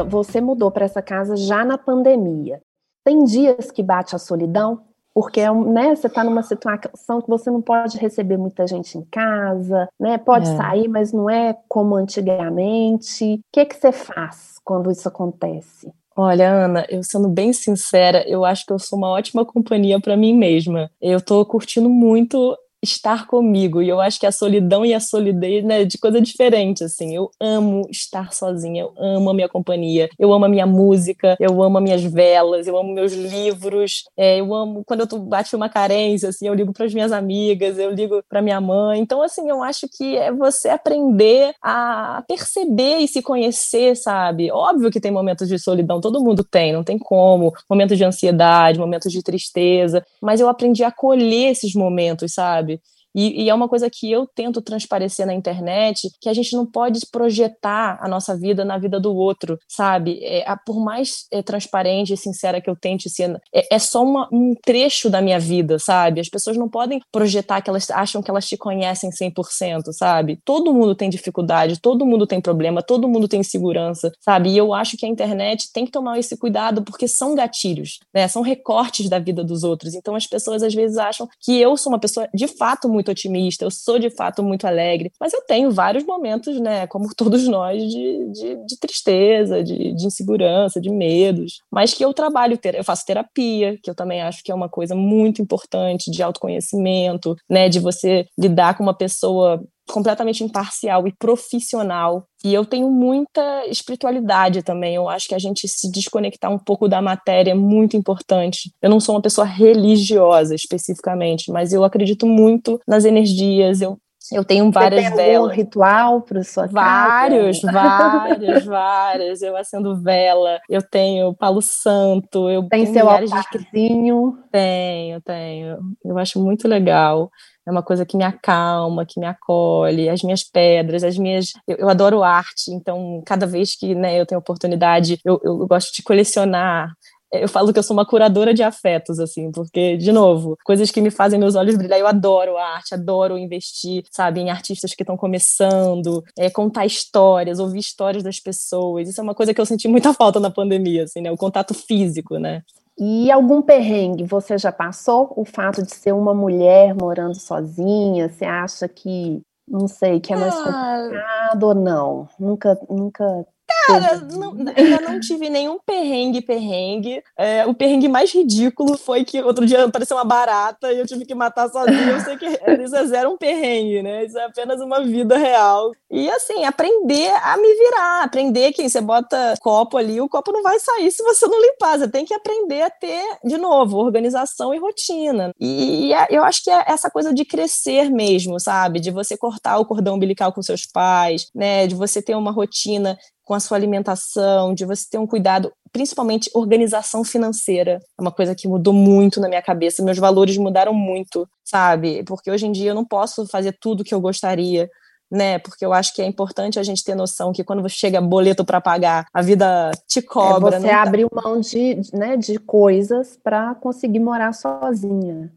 Você 0.08 0.40
mudou 0.40 0.70
para 0.70 0.84
essa 0.84 1.02
casa 1.02 1.34
já 1.34 1.64
na 1.64 1.76
pandemia. 1.76 2.62
Tem 3.04 3.24
dias 3.24 3.72
que 3.72 3.82
bate 3.82 4.14
a 4.14 4.18
solidão? 4.18 4.82
Porque 5.12 5.40
né, 5.50 5.96
você 5.96 6.06
está 6.06 6.22
numa 6.22 6.44
situação 6.44 7.20
que 7.20 7.28
você 7.28 7.50
não 7.50 7.60
pode 7.60 7.98
receber 7.98 8.36
muita 8.36 8.64
gente 8.64 8.96
em 8.96 9.04
casa, 9.10 9.88
né? 9.98 10.18
Pode 10.18 10.48
é. 10.48 10.56
sair, 10.56 10.86
mas 10.86 11.12
não 11.12 11.28
é 11.28 11.58
como 11.68 11.96
antigamente. 11.96 13.34
O 13.34 13.40
que, 13.50 13.66
que 13.66 13.74
você 13.74 13.90
faz 13.90 14.60
quando 14.64 14.88
isso 14.88 15.08
acontece? 15.08 15.92
Olha, 16.14 16.50
Ana, 16.66 16.86
eu 16.90 17.02
sendo 17.02 17.28
bem 17.28 17.52
sincera, 17.54 18.22
eu 18.28 18.44
acho 18.44 18.66
que 18.66 18.72
eu 18.72 18.78
sou 18.78 18.98
uma 18.98 19.08
ótima 19.08 19.46
companhia 19.46 19.98
para 19.98 20.16
mim 20.16 20.34
mesma. 20.34 20.90
Eu 21.00 21.20
tô 21.22 21.44
curtindo 21.46 21.88
muito 21.88 22.54
estar 22.82 23.26
comigo. 23.26 23.80
E 23.80 23.88
eu 23.88 24.00
acho 24.00 24.18
que 24.18 24.26
a 24.26 24.32
solidão 24.32 24.84
e 24.84 24.92
a 24.92 25.00
solidez, 25.00 25.64
né, 25.64 25.84
de 25.84 25.96
coisa 25.98 26.20
diferente, 26.20 26.82
assim. 26.82 27.14
Eu 27.14 27.30
amo 27.40 27.86
estar 27.90 28.32
sozinha, 28.32 28.82
eu 28.82 28.92
amo 28.98 29.30
a 29.30 29.34
minha 29.34 29.48
companhia, 29.48 30.10
eu 30.18 30.32
amo 30.32 30.44
a 30.44 30.48
minha 30.48 30.66
música, 30.66 31.36
eu 31.38 31.62
amo 31.62 31.78
as 31.78 31.84
minhas 31.84 32.02
velas, 32.02 32.66
eu 32.66 32.76
amo 32.76 32.92
meus 32.92 33.12
livros, 33.12 34.04
é, 34.16 34.40
eu 34.40 34.52
amo 34.52 34.82
quando 34.84 35.00
eu 35.00 35.06
tô, 35.06 35.18
bate 35.18 35.54
uma 35.54 35.68
carência, 35.68 36.28
assim, 36.28 36.48
eu 36.48 36.54
ligo 36.54 36.72
para 36.72 36.86
as 36.86 36.94
minhas 36.94 37.12
amigas, 37.12 37.78
eu 37.78 37.90
ligo 37.90 38.22
para 38.28 38.42
minha 38.42 38.60
mãe. 38.60 39.00
Então, 39.00 39.22
assim, 39.22 39.48
eu 39.48 39.62
acho 39.62 39.86
que 39.88 40.16
é 40.16 40.32
você 40.32 40.68
aprender 40.68 41.54
a 41.62 42.24
perceber 42.26 42.98
e 42.98 43.08
se 43.08 43.22
conhecer, 43.22 43.96
sabe? 43.96 44.50
Óbvio 44.50 44.90
que 44.90 45.00
tem 45.00 45.10
momentos 45.10 45.48
de 45.48 45.58
solidão, 45.58 46.00
todo 46.00 46.22
mundo 46.22 46.42
tem, 46.42 46.72
não 46.72 46.82
tem 46.82 46.98
como, 46.98 47.52
momentos 47.68 47.96
de 47.96 48.04
ansiedade, 48.04 48.78
momentos 48.78 49.12
de 49.12 49.22
tristeza, 49.22 50.04
mas 50.20 50.40
eu 50.40 50.48
aprendi 50.48 50.82
a 50.82 50.88
acolher 50.88 51.50
esses 51.50 51.74
momentos, 51.74 52.32
sabe? 52.34 52.71
E, 53.14 53.44
e, 53.44 53.50
é 53.50 53.54
uma 53.54 53.68
coisa 53.68 53.90
que 53.90 54.10
eu 54.10 54.26
tento 54.26 54.60
transparecer 54.62 55.26
na 55.26 55.34
internet, 55.34 56.10
que 56.20 56.28
a 56.28 56.34
gente 56.34 56.54
não 56.54 56.64
pode 56.64 57.00
projetar 57.10 57.98
a 58.00 58.08
nossa 58.08 58.36
vida 58.36 58.64
na 58.64 58.78
vida 58.78 58.98
do 58.98 59.14
outro, 59.14 59.58
sabe? 59.68 60.18
É, 60.22 60.48
a, 60.48 60.56
por 60.56 60.82
mais 60.82 61.26
é, 61.30 61.42
transparente 61.42 62.12
e 62.12 62.16
sincera 62.16 62.60
que 62.60 62.70
eu 62.70 62.76
tente 62.76 63.10
ser, 63.10 63.40
é, 63.54 63.74
é 63.74 63.78
só 63.78 64.02
uma, 64.02 64.28
um 64.32 64.54
trecho 64.54 65.10
da 65.10 65.20
minha 65.20 65.38
vida, 65.38 65.78
sabe? 65.78 66.20
As 66.20 66.28
pessoas 66.28 66.56
não 66.56 66.68
podem 66.68 67.00
projetar 67.10 67.60
que 67.60 67.68
elas 67.68 67.90
acham 67.90 68.22
que 68.22 68.30
elas 68.30 68.48
te 68.48 68.56
conhecem 68.56 69.10
100%, 69.10 69.92
sabe? 69.92 70.38
Todo 70.44 70.72
mundo 70.72 70.94
tem 70.94 71.10
dificuldade, 71.10 71.80
todo 71.80 72.06
mundo 72.06 72.26
tem 72.26 72.40
problema, 72.40 72.82
todo 72.82 73.08
mundo 73.08 73.28
tem 73.28 73.40
insegurança, 73.40 74.12
sabe? 74.20 74.50
E 74.50 74.56
eu 74.56 74.72
acho 74.72 74.96
que 74.96 75.04
a 75.04 75.08
internet 75.08 75.72
tem 75.72 75.84
que 75.84 75.92
tomar 75.92 76.18
esse 76.18 76.36
cuidado 76.36 76.82
porque 76.82 77.06
são 77.06 77.34
gatilhos, 77.34 78.00
né? 78.14 78.26
São 78.28 78.42
recortes 78.42 79.08
da 79.08 79.18
vida 79.18 79.44
dos 79.44 79.64
outros. 79.64 79.94
Então 79.94 80.14
as 80.14 80.26
pessoas 80.26 80.62
às 80.62 80.74
vezes 80.74 80.96
acham 80.96 81.28
que 81.40 81.58
eu 81.60 81.76
sou 81.76 81.92
uma 81.92 81.98
pessoa 81.98 82.28
de 82.32 82.46
fato 82.46 82.88
muito 82.88 83.01
otimista, 83.10 83.64
eu 83.64 83.70
sou 83.70 83.98
de 83.98 84.10
fato 84.10 84.42
muito 84.42 84.66
alegre, 84.66 85.10
mas 85.20 85.32
eu 85.32 85.42
tenho 85.42 85.70
vários 85.70 86.04
momentos, 86.04 86.60
né, 86.60 86.86
como 86.86 87.08
todos 87.16 87.46
nós, 87.48 87.82
de, 87.82 88.32
de, 88.32 88.66
de 88.66 88.78
tristeza, 88.78 89.62
de, 89.62 89.94
de, 89.94 90.06
insegurança, 90.06 90.80
de 90.80 90.90
medos, 90.90 91.60
mas 91.70 91.94
que 91.94 92.04
eu 92.04 92.12
trabalho, 92.12 92.58
eu 92.62 92.84
faço 92.84 93.06
terapia, 93.06 93.78
que 93.82 93.90
eu 93.90 93.94
também 93.94 94.22
acho 94.22 94.42
que 94.42 94.50
é 94.50 94.54
uma 94.54 94.68
coisa 94.68 94.94
muito 94.94 95.42
importante 95.42 96.10
de 96.10 96.22
autoconhecimento, 96.22 97.36
né, 97.48 97.68
de 97.68 97.80
você 97.80 98.26
lidar 98.38 98.76
com 98.76 98.82
uma 98.82 98.96
pessoa 98.96 99.62
completamente 99.88 100.44
imparcial 100.44 101.06
e 101.06 101.12
profissional. 101.12 102.24
E 102.44 102.52
eu 102.52 102.64
tenho 102.64 102.90
muita 102.90 103.66
espiritualidade 103.66 104.62
também. 104.62 104.94
Eu 104.94 105.08
acho 105.08 105.28
que 105.28 105.34
a 105.34 105.38
gente 105.38 105.68
se 105.68 105.90
desconectar 105.90 106.50
um 106.50 106.58
pouco 106.58 106.88
da 106.88 107.00
matéria 107.00 107.52
é 107.52 107.54
muito 107.54 107.96
importante. 107.96 108.72
Eu 108.80 108.90
não 108.90 109.00
sou 109.00 109.14
uma 109.14 109.22
pessoa 109.22 109.46
religiosa 109.46 110.54
especificamente, 110.54 111.50
mas 111.50 111.72
eu 111.72 111.84
acredito 111.84 112.26
muito 112.26 112.80
nas 112.86 113.04
energias. 113.04 113.80
Eu 113.80 113.98
eu 114.30 114.44
tenho 114.44 114.70
várias 114.70 115.02
Você 115.02 115.10
tem 115.10 115.16
velas. 115.16 115.36
Algum 115.36 115.54
ritual 115.54 116.22
para 116.22 116.44
sua 116.44 116.66
vários, 116.66 117.60
casa? 117.60 117.72
Vários, 118.22 118.64
vários, 118.64 119.42
Eu 119.42 119.56
acendo 119.56 120.00
vela. 120.00 120.60
Eu 120.68 120.82
tenho 120.82 121.34
palo 121.34 121.60
santo. 121.60 122.48
Eu 122.48 122.68
tem 122.68 122.86
seu 122.86 123.08
altarzinho? 123.08 124.32
De... 124.32 124.50
Tenho, 124.52 125.20
tenho. 125.22 125.78
Eu 126.04 126.18
acho 126.18 126.40
muito 126.40 126.68
legal 126.68 127.30
é 127.66 127.70
uma 127.70 127.82
coisa 127.82 128.04
que 128.04 128.16
me 128.16 128.24
acalma, 128.24 129.06
que 129.06 129.20
me 129.20 129.26
acolhe, 129.26 130.08
as 130.08 130.22
minhas 130.22 130.42
pedras, 130.44 131.04
as 131.04 131.16
minhas. 131.16 131.52
Eu, 131.66 131.76
eu 131.78 131.88
adoro 131.88 132.22
arte, 132.22 132.70
então 132.70 133.22
cada 133.26 133.46
vez 133.46 133.74
que 133.74 133.94
né, 133.94 134.20
eu 134.20 134.26
tenho 134.26 134.38
oportunidade, 134.40 135.18
eu, 135.24 135.40
eu 135.44 135.66
gosto 135.66 135.94
de 135.94 136.02
colecionar 136.02 136.92
eu 137.32 137.48
falo 137.48 137.72
que 137.72 137.78
eu 137.78 137.82
sou 137.82 137.96
uma 137.96 138.04
curadora 138.04 138.52
de 138.52 138.62
afetos, 138.62 139.18
assim, 139.18 139.50
porque, 139.50 139.96
de 139.96 140.12
novo, 140.12 140.56
coisas 140.64 140.90
que 140.90 141.00
me 141.00 141.10
fazem 141.10 141.38
meus 141.38 141.54
olhos 141.54 141.76
brilhar. 141.76 141.98
Eu 141.98 142.06
adoro 142.06 142.58
arte, 142.58 142.92
adoro 142.92 143.38
investir, 143.38 144.04
sabe, 144.10 144.40
em 144.40 144.50
artistas 144.50 144.94
que 144.94 145.02
estão 145.02 145.16
começando, 145.16 146.22
é, 146.38 146.50
contar 146.50 146.84
histórias, 146.84 147.58
ouvir 147.58 147.78
histórias 147.78 148.22
das 148.22 148.38
pessoas. 148.38 149.08
Isso 149.08 149.18
é 149.18 149.24
uma 149.24 149.34
coisa 149.34 149.54
que 149.54 149.60
eu 149.60 149.64
senti 149.64 149.88
muita 149.88 150.12
falta 150.14 150.38
na 150.38 150.50
pandemia, 150.50 151.04
assim, 151.04 151.22
né? 151.22 151.30
O 151.32 151.36
contato 151.36 151.72
físico, 151.72 152.38
né? 152.38 152.62
E 153.04 153.32
algum 153.32 153.60
perrengue 153.60 154.22
você 154.22 154.56
já 154.56 154.70
passou? 154.70 155.32
O 155.34 155.44
fato 155.44 155.82
de 155.82 155.92
ser 155.92 156.12
uma 156.12 156.32
mulher 156.32 156.94
morando 156.94 157.34
sozinha, 157.34 158.28
você 158.28 158.44
acha 158.44 158.86
que, 158.86 159.42
não 159.66 159.88
sei, 159.88 160.20
que 160.20 160.32
é 160.32 160.36
mais 160.36 160.54
ah, 160.54 160.62
complicado 160.62 161.62
ou 161.64 161.74
não? 161.74 162.28
Nunca, 162.38 162.78
nunca 162.88 163.44
Cara, 163.86 164.16
não, 164.30 164.54
ainda 164.76 165.00
não 165.00 165.20
tive 165.20 165.50
nenhum 165.50 165.78
perrengue, 165.84 166.40
perrengue. 166.40 167.22
É, 167.36 167.66
o 167.66 167.74
perrengue 167.74 168.08
mais 168.08 168.32
ridículo 168.32 168.96
foi 168.96 169.24
que 169.24 169.42
outro 169.42 169.66
dia 169.66 169.84
apareceu 169.84 170.16
uma 170.16 170.24
barata 170.24 170.92
e 170.92 170.98
eu 170.98 171.06
tive 171.06 171.24
que 171.24 171.34
matar 171.34 171.68
sozinha. 171.68 172.12
Eu 172.12 172.20
sei 172.20 172.36
que 172.36 172.46
isso 172.46 172.94
é 172.96 173.06
zero 173.06 173.30
um 173.30 173.36
perrengue, 173.36 174.02
né? 174.02 174.24
Isso 174.24 174.38
é 174.38 174.44
apenas 174.44 174.80
uma 174.80 175.02
vida 175.02 175.36
real. 175.36 175.92
E 176.10 176.30
assim, 176.30 176.64
aprender 176.64 177.30
a 177.42 177.56
me 177.56 177.74
virar, 177.74 178.22
aprender 178.22 178.72
que 178.72 178.88
você 178.88 179.00
bota 179.00 179.54
copo 179.60 179.96
ali, 179.96 180.20
o 180.20 180.28
copo 180.28 180.52
não 180.52 180.62
vai 180.62 180.78
sair 180.78 181.10
se 181.10 181.22
você 181.22 181.46
não 181.46 181.60
limpar. 181.60 181.98
Você 181.98 182.08
tem 182.08 182.24
que 182.24 182.34
aprender 182.34 182.82
a 182.82 182.90
ter, 182.90 183.24
de 183.44 183.58
novo, 183.58 183.98
organização 183.98 184.72
e 184.72 184.78
rotina. 184.78 185.52
E, 185.58 186.06
e 186.06 186.12
é, 186.12 186.28
eu 186.30 186.44
acho 186.44 186.62
que 186.62 186.70
é 186.70 186.84
essa 186.86 187.10
coisa 187.10 187.34
de 187.34 187.44
crescer 187.44 188.10
mesmo, 188.10 188.60
sabe? 188.60 189.00
De 189.00 189.10
você 189.10 189.36
cortar 189.36 189.78
o 189.78 189.86
cordão 189.86 190.14
umbilical 190.14 190.52
com 190.52 190.62
seus 190.62 190.86
pais, 190.86 191.48
né? 191.54 191.86
De 191.86 191.94
você 191.94 192.22
ter 192.22 192.36
uma 192.36 192.52
rotina 192.52 193.18
com 193.44 193.54
a 193.54 193.60
sua 193.60 193.76
alimentação, 193.76 194.74
de 194.74 194.84
você 194.84 195.04
ter 195.10 195.18
um 195.18 195.26
cuidado, 195.26 195.72
principalmente 195.92 196.50
organização 196.54 197.24
financeira. 197.24 198.00
É 198.18 198.22
uma 198.22 198.32
coisa 198.32 198.54
que 198.54 198.68
mudou 198.68 198.92
muito 198.92 199.40
na 199.40 199.48
minha 199.48 199.62
cabeça, 199.62 200.02
meus 200.02 200.18
valores 200.18 200.56
mudaram 200.56 200.94
muito, 200.94 201.48
sabe? 201.64 202.22
Porque 202.24 202.50
hoje 202.50 202.66
em 202.66 202.72
dia 202.72 202.90
eu 202.90 202.94
não 202.94 203.04
posso 203.04 203.46
fazer 203.46 203.76
tudo 203.80 204.04
que 204.04 204.14
eu 204.14 204.20
gostaria. 204.20 204.88
Né, 205.34 205.58
porque 205.58 205.82
eu 205.82 205.94
acho 205.94 206.14
que 206.14 206.20
é 206.20 206.26
importante 206.26 206.78
a 206.78 206.82
gente 206.82 207.02
ter 207.02 207.14
noção 207.14 207.54
que 207.54 207.64
quando 207.64 207.88
chega 207.88 208.20
boleto 208.20 208.66
para 208.66 208.82
pagar, 208.82 209.24
a 209.32 209.40
vida 209.40 209.90
te 210.06 210.18
é, 210.18 210.22
cobra. 210.22 210.76
É, 210.76 210.80
você 210.80 210.90
abriu 210.90 211.26
mão 211.32 211.58
de, 211.58 212.02
né, 212.12 212.36
de 212.36 212.58
coisas 212.58 213.38
para 213.42 213.74
conseguir 213.76 214.20
morar 214.20 214.52
sozinha. 214.52 215.50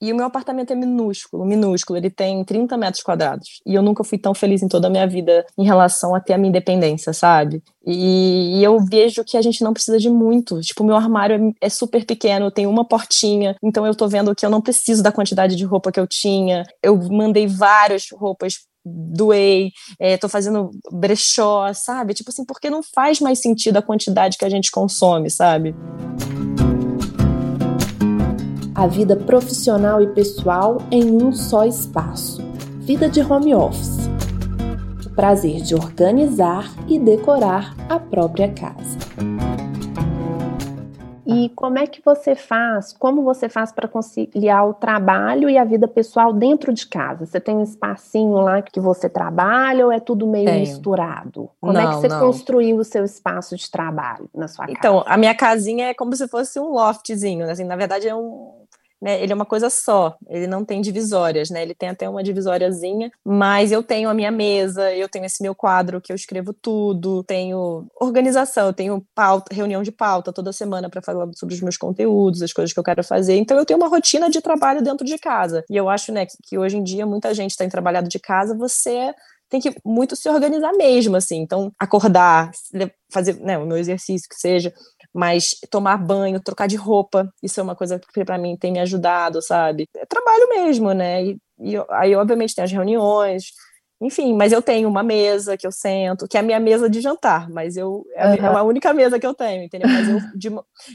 E 0.00 0.12
o 0.12 0.16
meu 0.16 0.26
apartamento 0.26 0.72
é 0.72 0.76
minúsculo, 0.76 1.44
minúsculo. 1.44 1.98
Ele 1.98 2.10
tem 2.10 2.44
30 2.44 2.76
metros 2.76 3.02
quadrados. 3.02 3.60
E 3.66 3.74
eu 3.74 3.82
nunca 3.82 4.04
fui 4.04 4.18
tão 4.18 4.34
feliz 4.34 4.62
em 4.62 4.68
toda 4.68 4.88
a 4.88 4.90
minha 4.90 5.06
vida 5.06 5.46
em 5.56 5.64
relação 5.64 6.14
a 6.14 6.20
ter 6.20 6.34
a 6.34 6.38
minha 6.38 6.50
independência, 6.50 7.12
sabe? 7.12 7.62
E, 7.86 8.58
e 8.58 8.64
eu 8.64 8.78
vejo 8.80 9.24
que 9.24 9.36
a 9.36 9.42
gente 9.42 9.64
não 9.64 9.72
precisa 9.72 9.98
de 9.98 10.10
muito. 10.10 10.60
Tipo, 10.60 10.82
o 10.82 10.86
meu 10.86 10.96
armário 10.96 11.54
é, 11.62 11.66
é 11.66 11.68
super 11.68 12.04
pequeno, 12.04 12.50
tem 12.50 12.66
uma 12.66 12.84
portinha. 12.84 13.56
Então 13.62 13.86
eu 13.86 13.94
tô 13.94 14.06
vendo 14.06 14.34
que 14.34 14.44
eu 14.44 14.50
não 14.50 14.60
preciso 14.60 15.02
da 15.02 15.12
quantidade 15.12 15.56
de 15.56 15.64
roupa 15.64 15.90
que 15.90 16.00
eu 16.00 16.06
tinha. 16.06 16.64
Eu 16.82 16.96
mandei 17.10 17.46
várias 17.46 18.08
roupas 18.12 18.66
doei, 18.86 19.72
é, 19.98 20.16
tô 20.16 20.28
fazendo 20.28 20.70
brechó, 20.92 21.72
sabe? 21.72 22.14
Tipo 22.14 22.30
assim, 22.30 22.44
porque 22.44 22.70
não 22.70 22.82
faz 22.82 23.20
mais 23.20 23.40
sentido 23.40 23.78
a 23.78 23.82
quantidade 23.82 24.38
que 24.38 24.44
a 24.44 24.48
gente 24.48 24.70
consome, 24.70 25.28
sabe? 25.28 25.74
A 28.76 28.86
vida 28.86 29.16
profissional 29.16 30.02
e 30.02 30.06
pessoal 30.08 30.82
em 30.90 31.10
um 31.10 31.32
só 31.32 31.64
espaço. 31.64 32.42
Vida 32.80 33.08
de 33.08 33.22
home 33.22 33.54
office. 33.54 34.06
O 35.06 35.10
prazer 35.14 35.62
de 35.62 35.74
organizar 35.74 36.70
e 36.86 36.98
decorar 36.98 37.74
a 37.88 37.98
própria 37.98 38.52
casa. 38.52 38.98
E 41.26 41.48
como 41.56 41.78
é 41.78 41.86
que 41.86 42.00
você 42.04 42.36
faz? 42.36 42.92
Como 42.92 43.24
você 43.24 43.48
faz 43.48 43.72
para 43.72 43.88
conciliar 43.88 44.68
o 44.68 44.74
trabalho 44.74 45.50
e 45.50 45.58
a 45.58 45.64
vida 45.64 45.88
pessoal 45.88 46.32
dentro 46.32 46.72
de 46.72 46.86
casa? 46.86 47.26
Você 47.26 47.40
tem 47.40 47.56
um 47.56 47.62
espacinho 47.62 48.34
lá 48.34 48.62
que 48.62 48.78
você 48.78 49.08
trabalha 49.08 49.86
ou 49.86 49.90
é 49.90 49.98
tudo 49.98 50.26
meio 50.26 50.46
Tenho. 50.46 50.60
misturado? 50.60 51.50
Como 51.60 51.72
não, 51.72 51.80
é 51.80 51.86
que 51.88 51.94
você 51.94 52.08
não. 52.08 52.20
construiu 52.20 52.76
o 52.76 52.84
seu 52.84 53.04
espaço 53.04 53.56
de 53.56 53.68
trabalho 53.68 54.30
na 54.34 54.46
sua 54.46 54.66
então, 54.66 54.74
casa? 54.74 54.86
Então, 55.00 55.04
a 55.06 55.16
minha 55.16 55.34
casinha 55.34 55.86
é 55.86 55.94
como 55.94 56.14
se 56.14 56.28
fosse 56.28 56.60
um 56.60 56.70
loftzinho, 56.70 57.50
assim, 57.50 57.64
na 57.64 57.74
verdade 57.74 58.06
é 58.06 58.14
um 58.14 58.65
né, 59.00 59.22
ele 59.22 59.32
é 59.32 59.34
uma 59.34 59.44
coisa 59.44 59.68
só, 59.68 60.16
ele 60.28 60.46
não 60.46 60.64
tem 60.64 60.80
divisórias, 60.80 61.50
né? 61.50 61.62
Ele 61.62 61.74
tem 61.74 61.88
até 61.88 62.08
uma 62.08 62.22
divisóriazinha, 62.22 63.10
mas 63.24 63.70
eu 63.70 63.82
tenho 63.82 64.08
a 64.08 64.14
minha 64.14 64.30
mesa, 64.30 64.92
eu 64.94 65.08
tenho 65.08 65.24
esse 65.24 65.42
meu 65.42 65.54
quadro 65.54 66.00
que 66.00 66.12
eu 66.12 66.16
escrevo 66.16 66.52
tudo, 66.54 67.22
tenho 67.24 67.86
organização, 68.00 68.68
eu 68.68 68.72
tenho 68.72 69.06
pauta, 69.14 69.54
reunião 69.54 69.82
de 69.82 69.92
pauta 69.92 70.32
toda 70.32 70.52
semana 70.52 70.88
para 70.88 71.02
falar 71.02 71.28
sobre 71.34 71.54
os 71.54 71.60
meus 71.60 71.76
conteúdos, 71.76 72.42
as 72.42 72.52
coisas 72.52 72.72
que 72.72 72.80
eu 72.80 72.84
quero 72.84 73.04
fazer. 73.04 73.36
Então 73.36 73.58
eu 73.58 73.66
tenho 73.66 73.78
uma 73.78 73.88
rotina 73.88 74.30
de 74.30 74.40
trabalho 74.40 74.82
dentro 74.82 75.06
de 75.06 75.18
casa. 75.18 75.64
E 75.70 75.76
eu 75.76 75.88
acho, 75.88 76.12
né, 76.12 76.26
que, 76.26 76.36
que 76.42 76.58
hoje 76.58 76.76
em 76.78 76.82
dia 76.82 77.06
muita 77.06 77.34
gente 77.34 77.56
tem 77.56 77.68
trabalhado 77.68 78.08
de 78.08 78.18
casa, 78.18 78.56
você 78.56 79.14
tem 79.48 79.60
que 79.60 79.74
muito 79.84 80.16
se 80.16 80.28
organizar 80.28 80.72
mesmo, 80.72 81.16
assim. 81.16 81.36
Então, 81.36 81.72
acordar, 81.78 82.50
fazer 83.12 83.38
né, 83.40 83.56
o 83.58 83.66
meu 83.66 83.76
exercício, 83.76 84.28
que 84.28 84.36
seja, 84.36 84.72
mas 85.16 85.56
tomar 85.70 85.96
banho, 85.96 86.40
trocar 86.40 86.66
de 86.66 86.76
roupa, 86.76 87.32
isso 87.42 87.58
é 87.58 87.62
uma 87.62 87.74
coisa 87.74 87.98
que 87.98 88.24
para 88.24 88.36
mim 88.36 88.56
tem 88.56 88.70
me 88.70 88.80
ajudado, 88.80 89.40
sabe? 89.40 89.88
É 89.96 90.04
trabalho 90.04 90.48
mesmo, 90.50 90.92
né? 90.92 91.24
E, 91.24 91.38
e 91.58 91.74
aí, 91.90 92.14
obviamente, 92.14 92.54
tem 92.54 92.62
as 92.62 92.70
reuniões, 92.70 93.52
enfim, 93.98 94.34
mas 94.34 94.52
eu 94.52 94.60
tenho 94.60 94.88
uma 94.88 95.02
mesa 95.02 95.56
que 95.56 95.66
eu 95.66 95.72
sento, 95.72 96.28
que 96.28 96.36
é 96.36 96.40
a 96.40 96.42
minha 96.42 96.60
mesa 96.60 96.88
de 96.90 97.00
jantar, 97.00 97.48
mas 97.48 97.78
eu 97.78 98.04
é, 98.14 98.28
uhum. 98.28 98.34
é 98.34 98.46
a 98.46 98.62
única 98.62 98.92
mesa 98.92 99.18
que 99.18 99.26
eu 99.26 99.32
tenho, 99.32 99.64
entendeu? 99.64 99.88
Mas 99.88 100.06
eu, 100.08 100.20
de, 100.36 100.48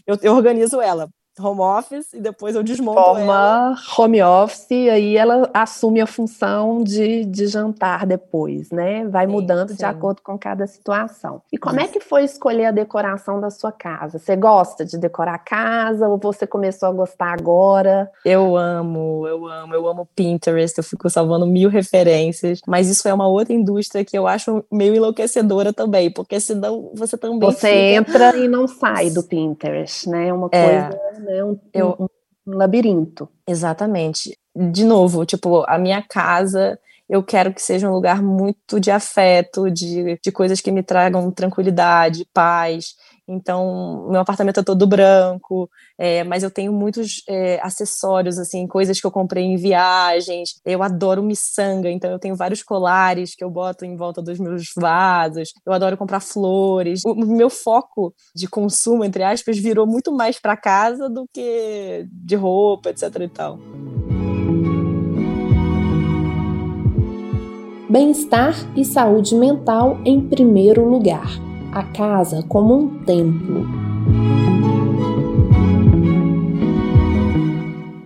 eu, 0.05 0.17
eu 0.21 0.35
organizo 0.35 0.79
ela 0.79 1.09
home 1.43 1.61
office 1.61 2.13
e 2.13 2.19
depois 2.19 2.55
eu 2.55 2.63
desmonto 2.63 3.01
Forma 3.01 3.23
ela. 3.23 3.75
home 3.97 4.21
office 4.21 4.67
e 4.71 4.89
aí 4.89 5.17
ela 5.17 5.49
assume 5.53 6.01
a 6.01 6.07
função 6.07 6.83
de, 6.83 7.25
de 7.25 7.47
jantar 7.47 8.05
depois, 8.05 8.69
né? 8.71 9.05
Vai 9.07 9.25
sim, 9.25 9.31
mudando 9.31 9.69
sim. 9.69 9.75
de 9.75 9.85
acordo 9.85 10.21
com 10.21 10.37
cada 10.37 10.65
situação. 10.67 11.41
E 11.51 11.57
como 11.57 11.79
é 11.79 11.83
Isso. 11.83 11.91
é 11.91 11.99
que 11.99 12.05
foi 12.05 12.23
escolher 12.23 12.65
a 12.65 12.71
decoração 12.71 13.39
da 13.39 13.49
sua 13.49 13.71
casa? 13.71 14.19
Você 14.19 14.35
gosta 14.35 14.85
de 14.85 14.97
decorar 14.97 15.35
a 15.35 15.39
casa 15.39 16.07
ou 16.07 16.17
você 16.17 16.45
começou 16.45 16.89
a 16.89 16.91
gostar 16.91 17.33
agora? 17.33 18.09
Eu 18.25 18.55
amo, 18.57 19.27
eu 19.27 19.47
amo, 19.47 19.73
eu 19.73 19.87
amo 19.87 20.07
Pinterest, 20.15 20.77
eu 20.77 20.83
fico 20.83 21.09
salvando 21.09 21.45
mil 21.45 21.69
referências, 21.69 22.61
mas 22.67 22.89
isso 22.89 23.07
é 23.07 23.13
uma 23.13 23.27
outra 23.27 23.53
indústria 23.53 24.03
que 24.05 24.17
eu 24.17 24.27
acho 24.27 24.63
meio 24.71 24.95
enlouquecedora 24.95 25.73
também, 25.73 26.11
porque 26.11 26.39
senão 26.39 26.91
você 26.93 27.17
também 27.17 27.39
Você 27.39 27.67
fica... 27.67 27.77
entra 27.77 28.37
e 28.37 28.47
não 28.47 28.67
sai 28.67 29.09
do 29.09 29.23
Pinterest, 29.23 30.09
né? 30.09 30.31
Uma 30.33 30.49
é. 30.51 30.81
coisa 30.89 30.99
né? 31.31 31.43
Um, 31.43 31.59
eu, 31.73 31.95
um, 31.99 32.07
um 32.47 32.57
labirinto. 32.57 33.29
Exatamente. 33.47 34.37
de 34.55 34.83
novo, 34.83 35.25
tipo, 35.25 35.63
a 35.67 35.77
minha 35.77 36.01
casa 36.01 36.77
eu 37.11 37.21
quero 37.21 37.53
que 37.53 37.61
seja 37.61 37.89
um 37.89 37.93
lugar 37.93 38.23
muito 38.23 38.79
de 38.79 38.89
afeto, 38.89 39.69
de, 39.69 40.17
de 40.23 40.31
coisas 40.31 40.61
que 40.61 40.71
me 40.71 40.81
tragam 40.81 41.29
tranquilidade, 41.29 42.25
paz. 42.33 42.95
Então, 43.27 44.07
meu 44.09 44.21
apartamento 44.21 44.61
é 44.61 44.63
todo 44.63 44.87
branco, 44.87 45.69
é, 45.97 46.23
mas 46.23 46.41
eu 46.41 46.49
tenho 46.49 46.71
muitos 46.71 47.21
é, 47.27 47.59
acessórios, 47.61 48.39
assim, 48.39 48.65
coisas 48.65 48.99
que 48.99 49.05
eu 49.05 49.11
comprei 49.11 49.43
em 49.43 49.57
viagens. 49.57 50.51
Eu 50.65 50.81
adoro 50.81 51.21
miçanga, 51.21 51.91
então 51.91 52.09
eu 52.09 52.17
tenho 52.17 52.35
vários 52.35 52.63
colares 52.63 53.35
que 53.35 53.43
eu 53.43 53.49
boto 53.49 53.83
em 53.83 53.97
volta 53.97 54.21
dos 54.21 54.39
meus 54.39 54.71
vasos. 54.73 55.51
Eu 55.65 55.73
adoro 55.73 55.97
comprar 55.97 56.21
flores. 56.21 57.01
O 57.05 57.13
meu 57.13 57.49
foco 57.49 58.13
de 58.33 58.47
consumo, 58.47 59.03
entre 59.03 59.21
aspas, 59.21 59.57
virou 59.57 59.85
muito 59.85 60.13
mais 60.13 60.39
para 60.39 60.55
casa 60.55 61.09
do 61.09 61.25
que 61.33 62.07
de 62.09 62.37
roupa, 62.37 62.89
etc 62.89 63.03
e 63.19 63.27
tal. 63.27 63.59
Bem-estar 67.91 68.53
e 68.73 68.85
saúde 68.85 69.35
mental 69.35 69.99
em 70.05 70.25
primeiro 70.29 70.85
lugar. 70.85 71.27
A 71.73 71.83
casa 71.91 72.41
como 72.47 72.73
um 72.73 73.03
templo. 73.03 73.65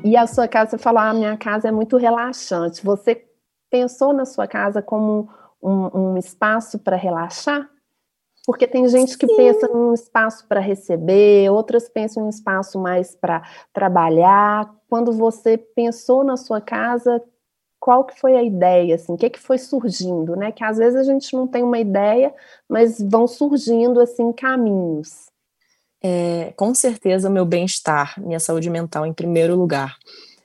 E 0.04 0.18
a 0.18 0.26
sua 0.26 0.48
casa, 0.48 0.72
você 0.72 0.78
falou, 0.80 1.02
a 1.02 1.10
ah, 1.10 1.14
minha 1.14 1.38
casa 1.38 1.68
é 1.68 1.72
muito 1.72 1.98
relaxante. 1.98 2.84
Você 2.84 3.28
pensou 3.70 4.12
na 4.12 4.26
sua 4.26 4.48
casa 4.48 4.82
como 4.82 5.30
um, 5.62 6.14
um 6.14 6.18
espaço 6.18 6.80
para 6.80 6.96
relaxar? 6.96 7.70
Porque 8.44 8.66
tem 8.66 8.88
gente 8.88 9.16
que 9.16 9.28
Sim. 9.28 9.36
pensa 9.36 9.68
num 9.68 9.94
espaço 9.94 10.48
para 10.48 10.60
receber, 10.60 11.52
outras 11.52 11.88
pensam 11.88 12.24
em 12.24 12.26
um 12.26 12.30
espaço 12.30 12.80
mais 12.80 13.16
para 13.16 13.44
trabalhar. 13.72 14.68
Quando 14.90 15.12
você 15.12 15.60
pensou 15.60 16.24
na 16.24 16.38
sua 16.38 16.60
casa, 16.60 17.22
qual 17.86 18.04
que 18.04 18.20
foi 18.20 18.36
a 18.36 18.42
ideia, 18.42 18.96
assim, 18.96 19.14
o 19.14 19.16
que, 19.16 19.30
que 19.30 19.38
foi 19.38 19.60
surgindo, 19.60 20.36
né? 20.36 20.52
Que 20.52 20.64
às 20.64 20.80
vezes 20.80 21.00
a 21.00 21.04
gente 21.04 21.32
não 21.36 21.48
tem 21.48 21.62
uma 21.62 21.78
ideia, 21.78 22.34
mas 22.68 23.00
vão 23.00 23.28
surgindo, 23.28 24.00
assim, 24.00 24.34
caminhos. 24.34 25.28
É, 26.04 26.52
com 26.58 26.74
certeza, 26.74 27.30
meu 27.30 27.46
bem-estar, 27.46 28.20
minha 28.20 28.40
saúde 28.40 28.72
mental 28.72 29.06
em 29.06 29.14
primeiro 29.14 29.56
lugar. 29.56 29.98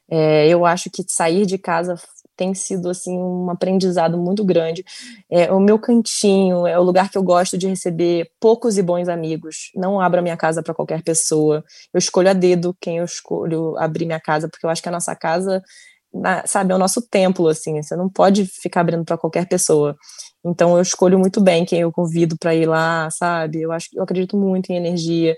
É, 0.06 0.48
eu 0.48 0.66
acho 0.66 0.90
que 0.90 1.02
sair 1.08 1.46
de 1.46 1.56
casa 1.56 1.94
tem 2.36 2.52
sido 2.52 2.90
assim 2.90 3.16
um 3.18 3.48
aprendizado 3.48 4.18
muito 4.18 4.44
grande. 4.44 4.84
É, 5.30 5.50
o 5.50 5.58
meu 5.58 5.78
cantinho 5.78 6.66
é 6.66 6.78
o 6.78 6.82
lugar 6.82 7.10
que 7.10 7.16
eu 7.16 7.22
gosto 7.22 7.56
de 7.56 7.66
receber 7.68 8.30
poucos 8.38 8.76
e 8.76 8.82
bons 8.82 9.08
amigos. 9.08 9.70
Não 9.74 9.98
abro 9.98 10.20
a 10.20 10.22
minha 10.22 10.36
casa 10.36 10.62
para 10.62 10.74
qualquer 10.74 11.02
pessoa. 11.02 11.64
Eu 11.92 11.98
escolho 11.98 12.28
a 12.28 12.34
dedo 12.34 12.76
quem 12.78 12.98
eu 12.98 13.04
escolho 13.04 13.78
abrir 13.78 14.04
minha 14.04 14.20
casa, 14.20 14.46
porque 14.46 14.66
eu 14.66 14.70
acho 14.70 14.82
que 14.82 14.88
a 14.90 14.92
nossa 14.92 15.16
casa 15.16 15.62
na, 16.12 16.46
sabe, 16.46 16.72
é 16.72 16.76
o 16.76 16.78
nosso 16.78 17.02
templo, 17.08 17.48
assim, 17.48 17.82
você 17.82 17.96
não 17.96 18.08
pode 18.08 18.46
ficar 18.46 18.80
abrindo 18.80 19.04
para 19.04 19.18
qualquer 19.18 19.46
pessoa. 19.48 19.96
Então 20.44 20.76
eu 20.76 20.82
escolho 20.82 21.18
muito 21.18 21.40
bem 21.40 21.64
quem 21.64 21.80
eu 21.80 21.92
convido 21.92 22.36
para 22.38 22.54
ir 22.54 22.66
lá, 22.66 23.08
sabe? 23.10 23.62
Eu 23.62 23.72
acho 23.72 23.88
eu 23.94 24.02
acredito 24.02 24.36
muito 24.36 24.70
em 24.70 24.76
energia. 24.76 25.36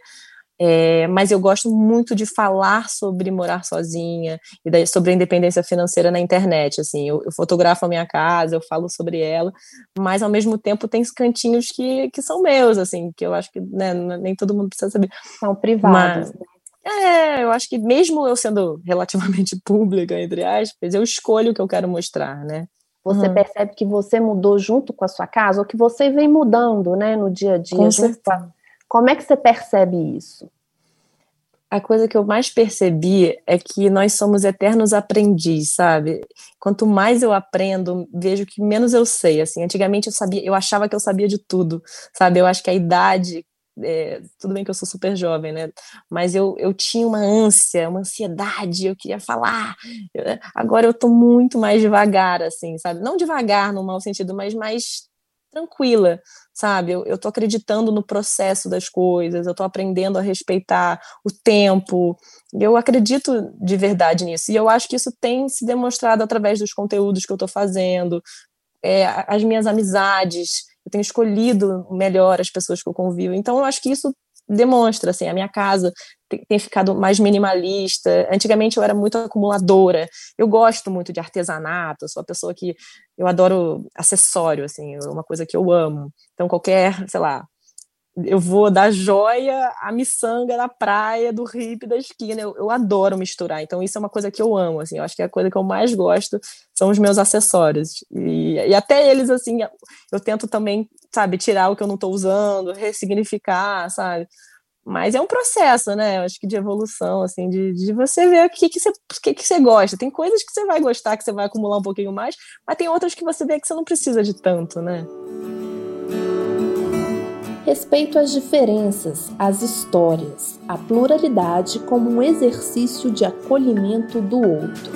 É, 0.64 1.08
mas 1.08 1.32
eu 1.32 1.40
gosto 1.40 1.68
muito 1.70 2.14
de 2.14 2.24
falar 2.24 2.88
sobre 2.88 3.32
morar 3.32 3.64
sozinha 3.64 4.38
e 4.64 4.70
daí, 4.70 4.86
sobre 4.86 5.10
a 5.10 5.14
independência 5.14 5.62
financeira 5.62 6.08
na 6.08 6.20
internet. 6.20 6.80
Assim, 6.80 7.08
eu, 7.08 7.20
eu, 7.24 7.32
fotografo 7.32 7.84
a 7.84 7.88
minha 7.88 8.06
casa, 8.06 8.54
eu 8.54 8.62
falo 8.62 8.88
sobre 8.88 9.18
ela, 9.20 9.52
mas 9.98 10.22
ao 10.22 10.30
mesmo 10.30 10.56
tempo 10.56 10.86
tem 10.86 11.02
cantinhos 11.16 11.66
que, 11.66 12.08
que 12.10 12.22
são 12.22 12.40
meus, 12.42 12.78
assim, 12.78 13.10
que 13.16 13.26
eu 13.26 13.34
acho 13.34 13.50
que 13.50 13.60
né, 13.60 13.92
nem 14.18 14.36
todo 14.36 14.54
mundo 14.54 14.68
precisa 14.68 14.90
saber. 14.90 15.08
São 15.40 15.52
privados. 15.54 16.30
Mas, 16.30 16.34
né? 16.34 16.46
É, 16.84 17.44
eu 17.44 17.50
acho 17.52 17.68
que 17.68 17.78
mesmo 17.78 18.26
eu 18.26 18.34
sendo 18.34 18.80
relativamente 18.84 19.56
pública, 19.64 20.20
entre 20.20 20.44
aspas, 20.44 20.94
eu 20.94 21.02
escolho 21.02 21.52
o 21.52 21.54
que 21.54 21.60
eu 21.60 21.68
quero 21.68 21.88
mostrar, 21.88 22.44
né? 22.44 22.66
Você 23.04 23.26
uhum. 23.26 23.34
percebe 23.34 23.74
que 23.74 23.84
você 23.84 24.20
mudou 24.20 24.58
junto 24.58 24.92
com 24.92 25.04
a 25.04 25.08
sua 25.08 25.26
casa, 25.26 25.60
ou 25.60 25.66
que 25.66 25.76
você 25.76 26.10
vem 26.10 26.28
mudando, 26.28 26.94
né, 26.94 27.16
no 27.16 27.30
dia 27.30 27.54
a 27.54 27.58
dia. 27.58 27.76
Com 27.76 27.90
certeza. 27.90 28.52
Como 28.88 29.10
é 29.10 29.16
que 29.16 29.24
você 29.24 29.36
percebe 29.36 29.96
isso? 30.16 30.48
A 31.68 31.80
coisa 31.80 32.06
que 32.06 32.16
eu 32.16 32.22
mais 32.22 32.50
percebi 32.50 33.38
é 33.46 33.56
que 33.58 33.88
nós 33.88 34.12
somos 34.12 34.44
eternos 34.44 34.92
aprendizes, 34.92 35.74
sabe? 35.74 36.20
Quanto 36.60 36.86
mais 36.86 37.22
eu 37.22 37.32
aprendo, 37.32 38.06
vejo 38.12 38.44
que 38.44 38.62
menos 38.62 38.92
eu 38.92 39.06
sei. 39.06 39.40
Assim, 39.40 39.64
antigamente 39.64 40.08
eu 40.08 40.12
sabia, 40.12 40.44
eu 40.44 40.52
achava 40.52 40.86
que 40.86 40.94
eu 40.94 41.00
sabia 41.00 41.26
de 41.26 41.38
tudo, 41.38 41.82
sabe? 42.12 42.38
Eu 42.38 42.46
acho 42.46 42.62
que 42.62 42.68
a 42.68 42.74
idade 42.74 43.44
é, 43.82 44.20
tudo 44.38 44.54
bem 44.54 44.64
que 44.64 44.70
eu 44.70 44.74
sou 44.74 44.86
super 44.86 45.16
jovem, 45.16 45.52
né? 45.52 45.70
Mas 46.10 46.34
eu, 46.34 46.54
eu 46.58 46.74
tinha 46.74 47.06
uma 47.06 47.18
ânsia, 47.18 47.88
uma 47.88 48.00
ansiedade, 48.00 48.86
eu 48.86 48.96
queria 48.96 49.20
falar. 49.20 49.76
agora 50.54 50.86
eu 50.86 50.94
tô 50.94 51.08
muito 51.08 51.58
mais 51.58 51.80
devagar, 51.80 52.42
assim, 52.42 52.76
sabe? 52.78 53.00
Não 53.00 53.16
devagar 53.16 53.72
no 53.72 53.84
mau 53.84 54.00
sentido, 54.00 54.34
mas 54.34 54.54
mais 54.54 55.10
tranquila, 55.52 56.20
sabe? 56.54 56.92
Eu, 56.92 57.04
eu 57.04 57.18
tô 57.18 57.28
acreditando 57.28 57.92
no 57.92 58.02
processo 58.04 58.68
das 58.68 58.88
coisas, 58.88 59.46
eu 59.46 59.54
tô 59.54 59.62
aprendendo 59.62 60.18
a 60.18 60.22
respeitar 60.22 61.00
o 61.24 61.30
tempo. 61.30 62.16
Eu 62.52 62.76
acredito 62.76 63.52
de 63.60 63.76
verdade 63.76 64.24
nisso. 64.24 64.50
E 64.50 64.56
eu 64.56 64.68
acho 64.68 64.88
que 64.88 64.96
isso 64.96 65.12
tem 65.20 65.48
se 65.48 65.66
demonstrado 65.66 66.22
através 66.22 66.58
dos 66.58 66.72
conteúdos 66.72 67.24
que 67.24 67.32
eu 67.32 67.36
tô 67.36 67.46
fazendo, 67.46 68.22
é, 68.82 69.06
as 69.28 69.44
minhas 69.44 69.66
amizades 69.66 70.71
eu 70.84 70.90
tenho 70.90 71.02
escolhido 71.02 71.86
melhor 71.90 72.40
as 72.40 72.50
pessoas 72.50 72.82
que 72.82 72.88
eu 72.88 72.94
convivo. 72.94 73.34
Então, 73.34 73.58
eu 73.58 73.64
acho 73.64 73.80
que 73.80 73.90
isso 73.90 74.14
demonstra, 74.48 75.10
assim, 75.10 75.28
a 75.28 75.34
minha 75.34 75.48
casa 75.48 75.92
tem, 76.28 76.44
tem, 76.48 76.58
ficado 76.58 76.94
mais 76.94 77.18
minimalista. 77.18 78.28
Antigamente 78.32 78.76
eu 78.76 78.82
era 78.82 78.94
muito 78.94 79.18
acumuladora. 79.18 80.08
Eu 80.36 80.48
gosto 80.48 80.90
muito 80.90 81.12
de 81.12 81.20
artesanato, 81.20 82.08
sou 82.08 82.20
uma 82.20 82.26
pessoa 82.26 82.54
que 82.54 82.74
eu 83.16 83.26
adoro 83.26 83.86
acessório, 83.96 84.64
assim, 84.64 84.94
é 84.94 84.98
uma 85.08 85.22
coisa 85.22 85.46
que 85.46 85.56
eu 85.56 85.70
amo. 85.70 86.12
Então, 86.34 86.48
qualquer, 86.48 87.08
sei 87.08 87.20
lá, 87.20 87.44
eu 88.16 88.38
vou 88.38 88.70
da 88.70 88.90
joia 88.90 89.72
à 89.80 89.90
miçanga 89.90 90.56
na 90.56 90.68
praia, 90.68 91.32
do 91.32 91.44
hippie 91.44 91.86
da 91.86 91.96
esquina. 91.96 92.40
Eu, 92.42 92.54
eu, 92.56 92.70
adoro 92.70 93.16
misturar. 93.16 93.62
Então, 93.62 93.82
isso 93.82 93.96
é 93.96 94.00
uma 94.00 94.08
coisa 94.08 94.30
que 94.30 94.42
eu 94.42 94.56
amo, 94.56 94.80
assim. 94.80 94.98
Eu 94.98 95.04
acho 95.04 95.16
que 95.16 95.22
a 95.22 95.28
coisa 95.28 95.50
que 95.50 95.56
eu 95.56 95.62
mais 95.62 95.94
gosto 95.94 96.38
são 96.74 96.90
os 96.90 96.98
meus 96.98 97.16
acessórios. 97.16 98.04
E, 98.10 98.54
e 98.54 98.74
até 98.74 99.10
eles, 99.10 99.30
assim, 99.30 99.60
eu 100.12 100.20
tento 100.20 100.46
também, 100.46 100.88
sabe, 101.14 101.38
tirar 101.38 101.70
o 101.70 101.76
que 101.76 101.82
eu 101.82 101.86
não 101.86 101.94
estou 101.94 102.12
usando, 102.12 102.72
ressignificar, 102.72 103.88
sabe? 103.88 104.28
Mas 104.84 105.14
é 105.14 105.20
um 105.20 105.26
processo, 105.26 105.94
né? 105.94 106.18
Eu 106.18 106.22
acho 106.22 106.38
que 106.38 106.46
de 106.46 106.56
evolução, 106.56 107.22
assim, 107.22 107.48
de, 107.48 107.72
de 107.72 107.92
você 107.94 108.28
ver 108.28 108.46
o 108.46 108.50
que, 108.50 108.68
que, 108.68 108.80
você, 108.80 108.92
que, 109.22 109.32
que 109.32 109.46
você 109.46 109.58
gosta. 109.58 109.96
Tem 109.96 110.10
coisas 110.10 110.42
que 110.42 110.52
você 110.52 110.66
vai 110.66 110.80
gostar, 110.80 111.16
que 111.16 111.24
você 111.24 111.32
vai 111.32 111.46
acumular 111.46 111.78
um 111.78 111.82
pouquinho 111.82 112.12
mais, 112.12 112.36
mas 112.66 112.76
tem 112.76 112.88
outras 112.88 113.14
que 113.14 113.24
você 113.24 113.46
vê 113.46 113.58
que 113.58 113.66
você 113.66 113.74
não 113.74 113.84
precisa 113.84 114.22
de 114.22 114.34
tanto, 114.34 114.82
né? 114.82 115.06
Respeito 117.72 118.18
às 118.18 118.30
diferenças, 118.30 119.32
às 119.38 119.62
histórias, 119.62 120.60
a 120.68 120.76
pluralidade 120.76 121.78
como 121.78 122.10
um 122.10 122.22
exercício 122.22 123.10
de 123.10 123.24
acolhimento 123.24 124.20
do 124.20 124.36
outro. 124.36 124.92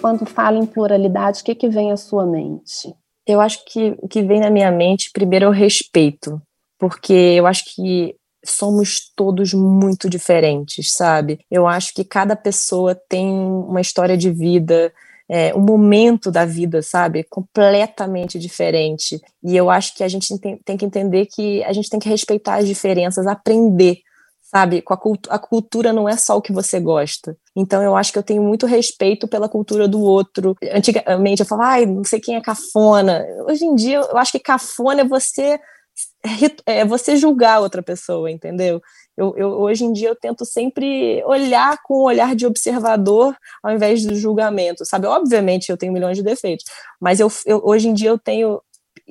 Quando 0.00 0.24
fala 0.24 0.56
em 0.56 0.64
pluralidade, 0.64 1.42
o 1.42 1.44
que, 1.44 1.54
que 1.54 1.68
vem 1.68 1.92
à 1.92 1.98
sua 1.98 2.24
mente? 2.24 2.94
Eu 3.26 3.38
acho 3.38 3.66
que 3.66 3.94
o 3.98 4.08
que 4.08 4.22
vem 4.22 4.40
na 4.40 4.48
minha 4.48 4.70
mente, 4.70 5.10
primeiro, 5.12 5.44
é 5.44 5.48
o 5.48 5.52
respeito, 5.52 6.40
porque 6.78 7.12
eu 7.12 7.46
acho 7.46 7.62
que 7.74 8.16
somos 8.42 9.12
todos 9.14 9.52
muito 9.52 10.08
diferentes, 10.08 10.90
sabe? 10.92 11.38
Eu 11.50 11.66
acho 11.66 11.92
que 11.92 12.02
cada 12.02 12.34
pessoa 12.34 12.94
tem 12.94 13.28
uma 13.28 13.82
história 13.82 14.16
de 14.16 14.30
vida, 14.30 14.90
é, 15.28 15.54
um 15.54 15.60
momento 15.60 16.30
da 16.30 16.44
vida, 16.44 16.82
sabe? 16.82 17.24
Completamente 17.24 18.38
diferente. 18.38 19.20
E 19.42 19.56
eu 19.56 19.70
acho 19.70 19.94
que 19.94 20.04
a 20.04 20.08
gente 20.08 20.38
tem, 20.38 20.76
que 20.76 20.84
entender 20.84 21.26
que 21.26 21.62
a 21.64 21.72
gente 21.72 21.88
tem 21.88 22.00
que 22.00 22.08
respeitar 22.08 22.56
as 22.56 22.66
diferenças, 22.66 23.26
aprender 23.26 24.00
sabe? 24.54 24.80
Com 24.82 24.94
a, 24.94 24.96
cultu 24.96 25.28
a, 25.32 25.38
cultura 25.38 25.92
não 25.92 26.08
é 26.08 26.16
só 26.16 26.36
o 26.36 26.42
que 26.42 26.52
você 26.52 26.78
gosta. 26.78 27.36
Então 27.56 27.82
eu 27.82 27.96
acho 27.96 28.12
que 28.12 28.18
eu 28.18 28.22
tenho 28.22 28.40
muito 28.40 28.66
respeito 28.66 29.26
pela 29.26 29.48
cultura 29.48 29.88
do 29.88 30.00
outro. 30.00 30.54
Antigamente 30.72 31.40
eu 31.40 31.46
falava, 31.46 31.70
ai, 31.70 31.86
não 31.86 32.04
sei 32.04 32.20
quem 32.20 32.36
é 32.36 32.40
cafona. 32.40 33.26
Hoje 33.48 33.64
em 33.64 33.74
dia 33.74 33.96
eu 33.96 34.16
acho 34.16 34.30
que 34.30 34.38
cafona 34.38 35.00
é 35.00 35.04
você 35.04 35.58
é 36.66 36.84
você 36.84 37.16
julgar 37.16 37.60
outra 37.60 37.82
pessoa, 37.82 38.30
entendeu? 38.30 38.80
Eu, 39.16 39.34
eu, 39.36 39.48
hoje 39.60 39.84
em 39.84 39.92
dia 39.92 40.08
eu 40.08 40.16
tento 40.16 40.44
sempre 40.44 41.22
olhar 41.24 41.78
com 41.84 41.94
o 41.94 42.04
olhar 42.04 42.34
de 42.34 42.46
observador 42.46 43.36
ao 43.62 43.72
invés 43.72 44.04
do 44.04 44.16
julgamento, 44.16 44.84
sabe? 44.84 45.06
Obviamente 45.06 45.70
eu 45.70 45.76
tenho 45.76 45.92
milhões 45.92 46.16
de 46.16 46.22
defeitos, 46.22 46.64
mas 47.00 47.20
eu, 47.20 47.30
eu 47.46 47.60
hoje 47.64 47.88
em 47.88 47.94
dia 47.94 48.08
eu 48.10 48.18
tenho 48.18 48.60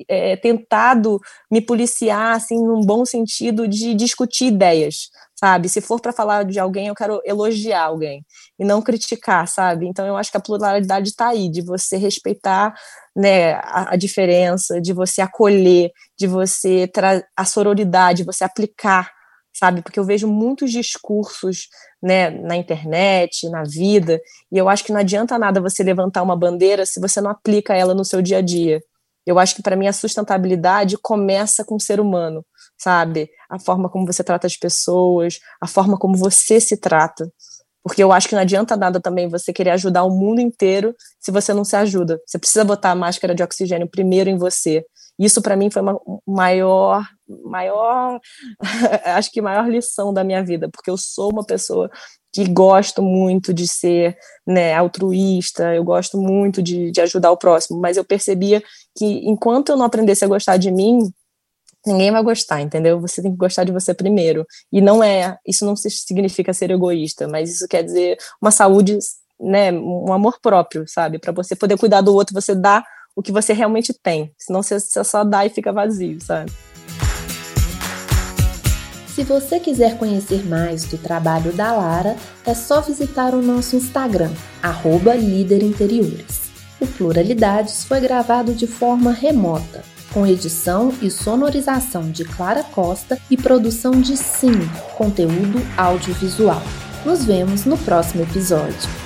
é, 0.08 0.36
tentado 0.36 1.20
me 1.50 1.60
policiar 1.60 2.36
assim 2.36 2.56
num 2.56 2.80
bom 2.80 3.04
sentido 3.04 3.68
de 3.68 3.94
discutir 3.94 4.46
ideias, 4.46 5.10
sabe? 5.44 5.68
Se 5.68 5.82
for 5.82 6.00
para 6.00 6.10
falar 6.10 6.42
de 6.46 6.58
alguém, 6.58 6.86
eu 6.86 6.94
quero 6.94 7.20
elogiar 7.22 7.84
alguém 7.84 8.24
e 8.58 8.64
não 8.64 8.80
criticar, 8.80 9.46
sabe? 9.46 9.86
Então 9.86 10.06
eu 10.06 10.16
acho 10.16 10.30
que 10.30 10.38
a 10.38 10.40
pluralidade 10.40 11.10
está 11.10 11.28
aí, 11.28 11.50
de 11.50 11.60
você 11.60 11.98
respeitar 11.98 12.74
né, 13.14 13.52
a, 13.56 13.92
a, 13.92 13.96
diferença, 13.96 14.80
de 14.80 14.94
você 14.94 15.20
acolher, 15.20 15.92
de 16.18 16.26
você 16.26 16.90
a 17.36 17.44
sororidade, 17.44 18.24
você 18.24 18.42
aplicar 18.42 19.12
sabe? 19.56 19.82
Porque 19.82 20.00
eu 20.00 20.04
vejo 20.04 20.26
muitos 20.26 20.72
discursos, 20.72 21.68
né, 22.02 22.28
na 22.28 22.56
internet, 22.56 23.48
na 23.50 23.62
vida, 23.62 24.20
e 24.50 24.58
eu 24.58 24.68
acho 24.68 24.82
que 24.82 24.92
não 24.92 24.98
adianta 24.98 25.38
nada 25.38 25.60
você 25.60 25.84
levantar 25.84 26.22
uma 26.22 26.36
bandeira 26.36 26.84
se 26.84 26.98
você 26.98 27.20
não 27.20 27.30
aplica 27.30 27.72
ela 27.72 27.94
no 27.94 28.04
seu 28.04 28.20
dia 28.20 28.38
a 28.38 28.40
dia. 28.40 28.80
Eu 29.24 29.38
acho 29.38 29.54
que 29.54 29.62
para 29.62 29.76
mim 29.76 29.86
a 29.86 29.92
sustentabilidade 29.92 30.98
começa 30.98 31.64
com 31.64 31.76
o 31.76 31.80
ser 31.80 32.00
humano, 32.00 32.44
sabe? 32.78 33.30
A 33.48 33.58
forma 33.58 33.88
como 33.88 34.06
você 34.06 34.22
trata 34.22 34.46
as 34.46 34.56
pessoas, 34.56 35.38
a 35.60 35.66
forma 35.66 35.98
como 35.98 36.16
você 36.16 36.60
se 36.60 36.76
trata. 36.76 37.30
Porque 37.82 38.02
eu 38.02 38.12
acho 38.12 38.28
que 38.28 38.34
não 38.34 38.42
adianta 38.42 38.76
nada 38.76 38.98
também 38.98 39.28
você 39.28 39.52
querer 39.52 39.70
ajudar 39.70 40.04
o 40.04 40.10
mundo 40.10 40.40
inteiro 40.40 40.94
se 41.20 41.30
você 41.30 41.52
não 41.52 41.64
se 41.64 41.76
ajuda. 41.76 42.18
Você 42.26 42.38
precisa 42.38 42.64
botar 42.64 42.92
a 42.92 42.94
máscara 42.94 43.34
de 43.34 43.42
oxigênio 43.42 43.88
primeiro 43.88 44.30
em 44.30 44.38
você. 44.38 44.84
Isso 45.18 45.42
para 45.42 45.54
mim 45.54 45.70
foi 45.70 45.82
uma 45.82 46.00
maior, 46.26 47.06
maior, 47.44 48.18
acho 49.04 49.30
que 49.30 49.40
maior 49.40 49.68
lição 49.68 50.12
da 50.12 50.24
minha 50.24 50.42
vida, 50.42 50.68
porque 50.72 50.90
eu 50.90 50.96
sou 50.96 51.30
uma 51.30 51.44
pessoa 51.44 51.90
que 52.32 52.44
gosto 52.48 53.00
muito 53.00 53.54
de 53.54 53.68
ser 53.68 54.16
né, 54.44 54.74
altruísta, 54.74 55.72
eu 55.72 55.84
gosto 55.84 56.20
muito 56.20 56.60
de, 56.60 56.90
de 56.90 57.00
ajudar 57.00 57.30
o 57.30 57.36
próximo, 57.36 57.78
mas 57.80 57.96
eu 57.96 58.04
percebia 58.04 58.60
que 58.96 59.04
enquanto 59.28 59.68
eu 59.68 59.76
não 59.76 59.84
aprendesse 59.84 60.24
a 60.24 60.28
gostar 60.28 60.56
de 60.56 60.72
mim, 60.72 60.98
ninguém 61.86 62.10
vai 62.10 62.22
gostar, 62.22 62.60
entendeu? 62.60 63.00
Você 63.00 63.20
tem 63.22 63.30
que 63.30 63.36
gostar 63.36 63.64
de 63.64 63.72
você 63.72 63.92
primeiro. 63.92 64.46
E 64.72 64.80
não 64.80 65.02
é, 65.02 65.36
isso 65.46 65.64
não 65.66 65.74
significa 65.76 66.52
ser 66.52 66.70
egoísta, 66.70 67.28
mas 67.28 67.50
isso 67.50 67.68
quer 67.68 67.82
dizer 67.82 68.16
uma 68.40 68.50
saúde, 68.50 68.98
né, 69.40 69.72
um 69.72 70.12
amor 70.12 70.38
próprio, 70.40 70.84
sabe? 70.86 71.18
Para 71.18 71.32
você 71.32 71.54
poder 71.54 71.76
cuidar 71.78 72.00
do 72.00 72.14
outro, 72.14 72.34
você 72.34 72.54
dá 72.54 72.84
o 73.14 73.22
que 73.22 73.32
você 73.32 73.52
realmente 73.52 73.92
tem. 73.92 74.32
Senão 74.38 74.62
você 74.62 74.78
só 74.80 75.22
dá 75.24 75.46
e 75.46 75.50
fica 75.50 75.72
vazio, 75.72 76.20
sabe? 76.20 76.52
Se 79.14 79.22
você 79.22 79.60
quiser 79.60 79.96
conhecer 79.96 80.44
mais 80.44 80.84
do 80.86 80.98
trabalho 80.98 81.52
da 81.52 81.70
Lara, 81.70 82.16
é 82.44 82.52
só 82.52 82.80
visitar 82.80 83.32
o 83.32 83.40
nosso 83.40 83.76
Instagram, 83.76 84.32
@liderinteriores. 85.16 86.50
O 86.80 86.86
Pluralidades 86.88 87.84
foi 87.84 88.00
gravado 88.00 88.52
de 88.52 88.66
forma 88.66 89.12
remota, 89.12 89.84
com 90.14 90.24
edição 90.24 90.94
e 91.02 91.10
sonorização 91.10 92.08
de 92.08 92.24
Clara 92.24 92.62
Costa 92.62 93.18
e 93.28 93.36
produção 93.36 94.00
de 94.00 94.16
Sim, 94.16 94.60
conteúdo 94.96 95.60
audiovisual. 95.76 96.62
Nos 97.04 97.24
vemos 97.24 97.64
no 97.64 97.76
próximo 97.76 98.22
episódio. 98.22 99.03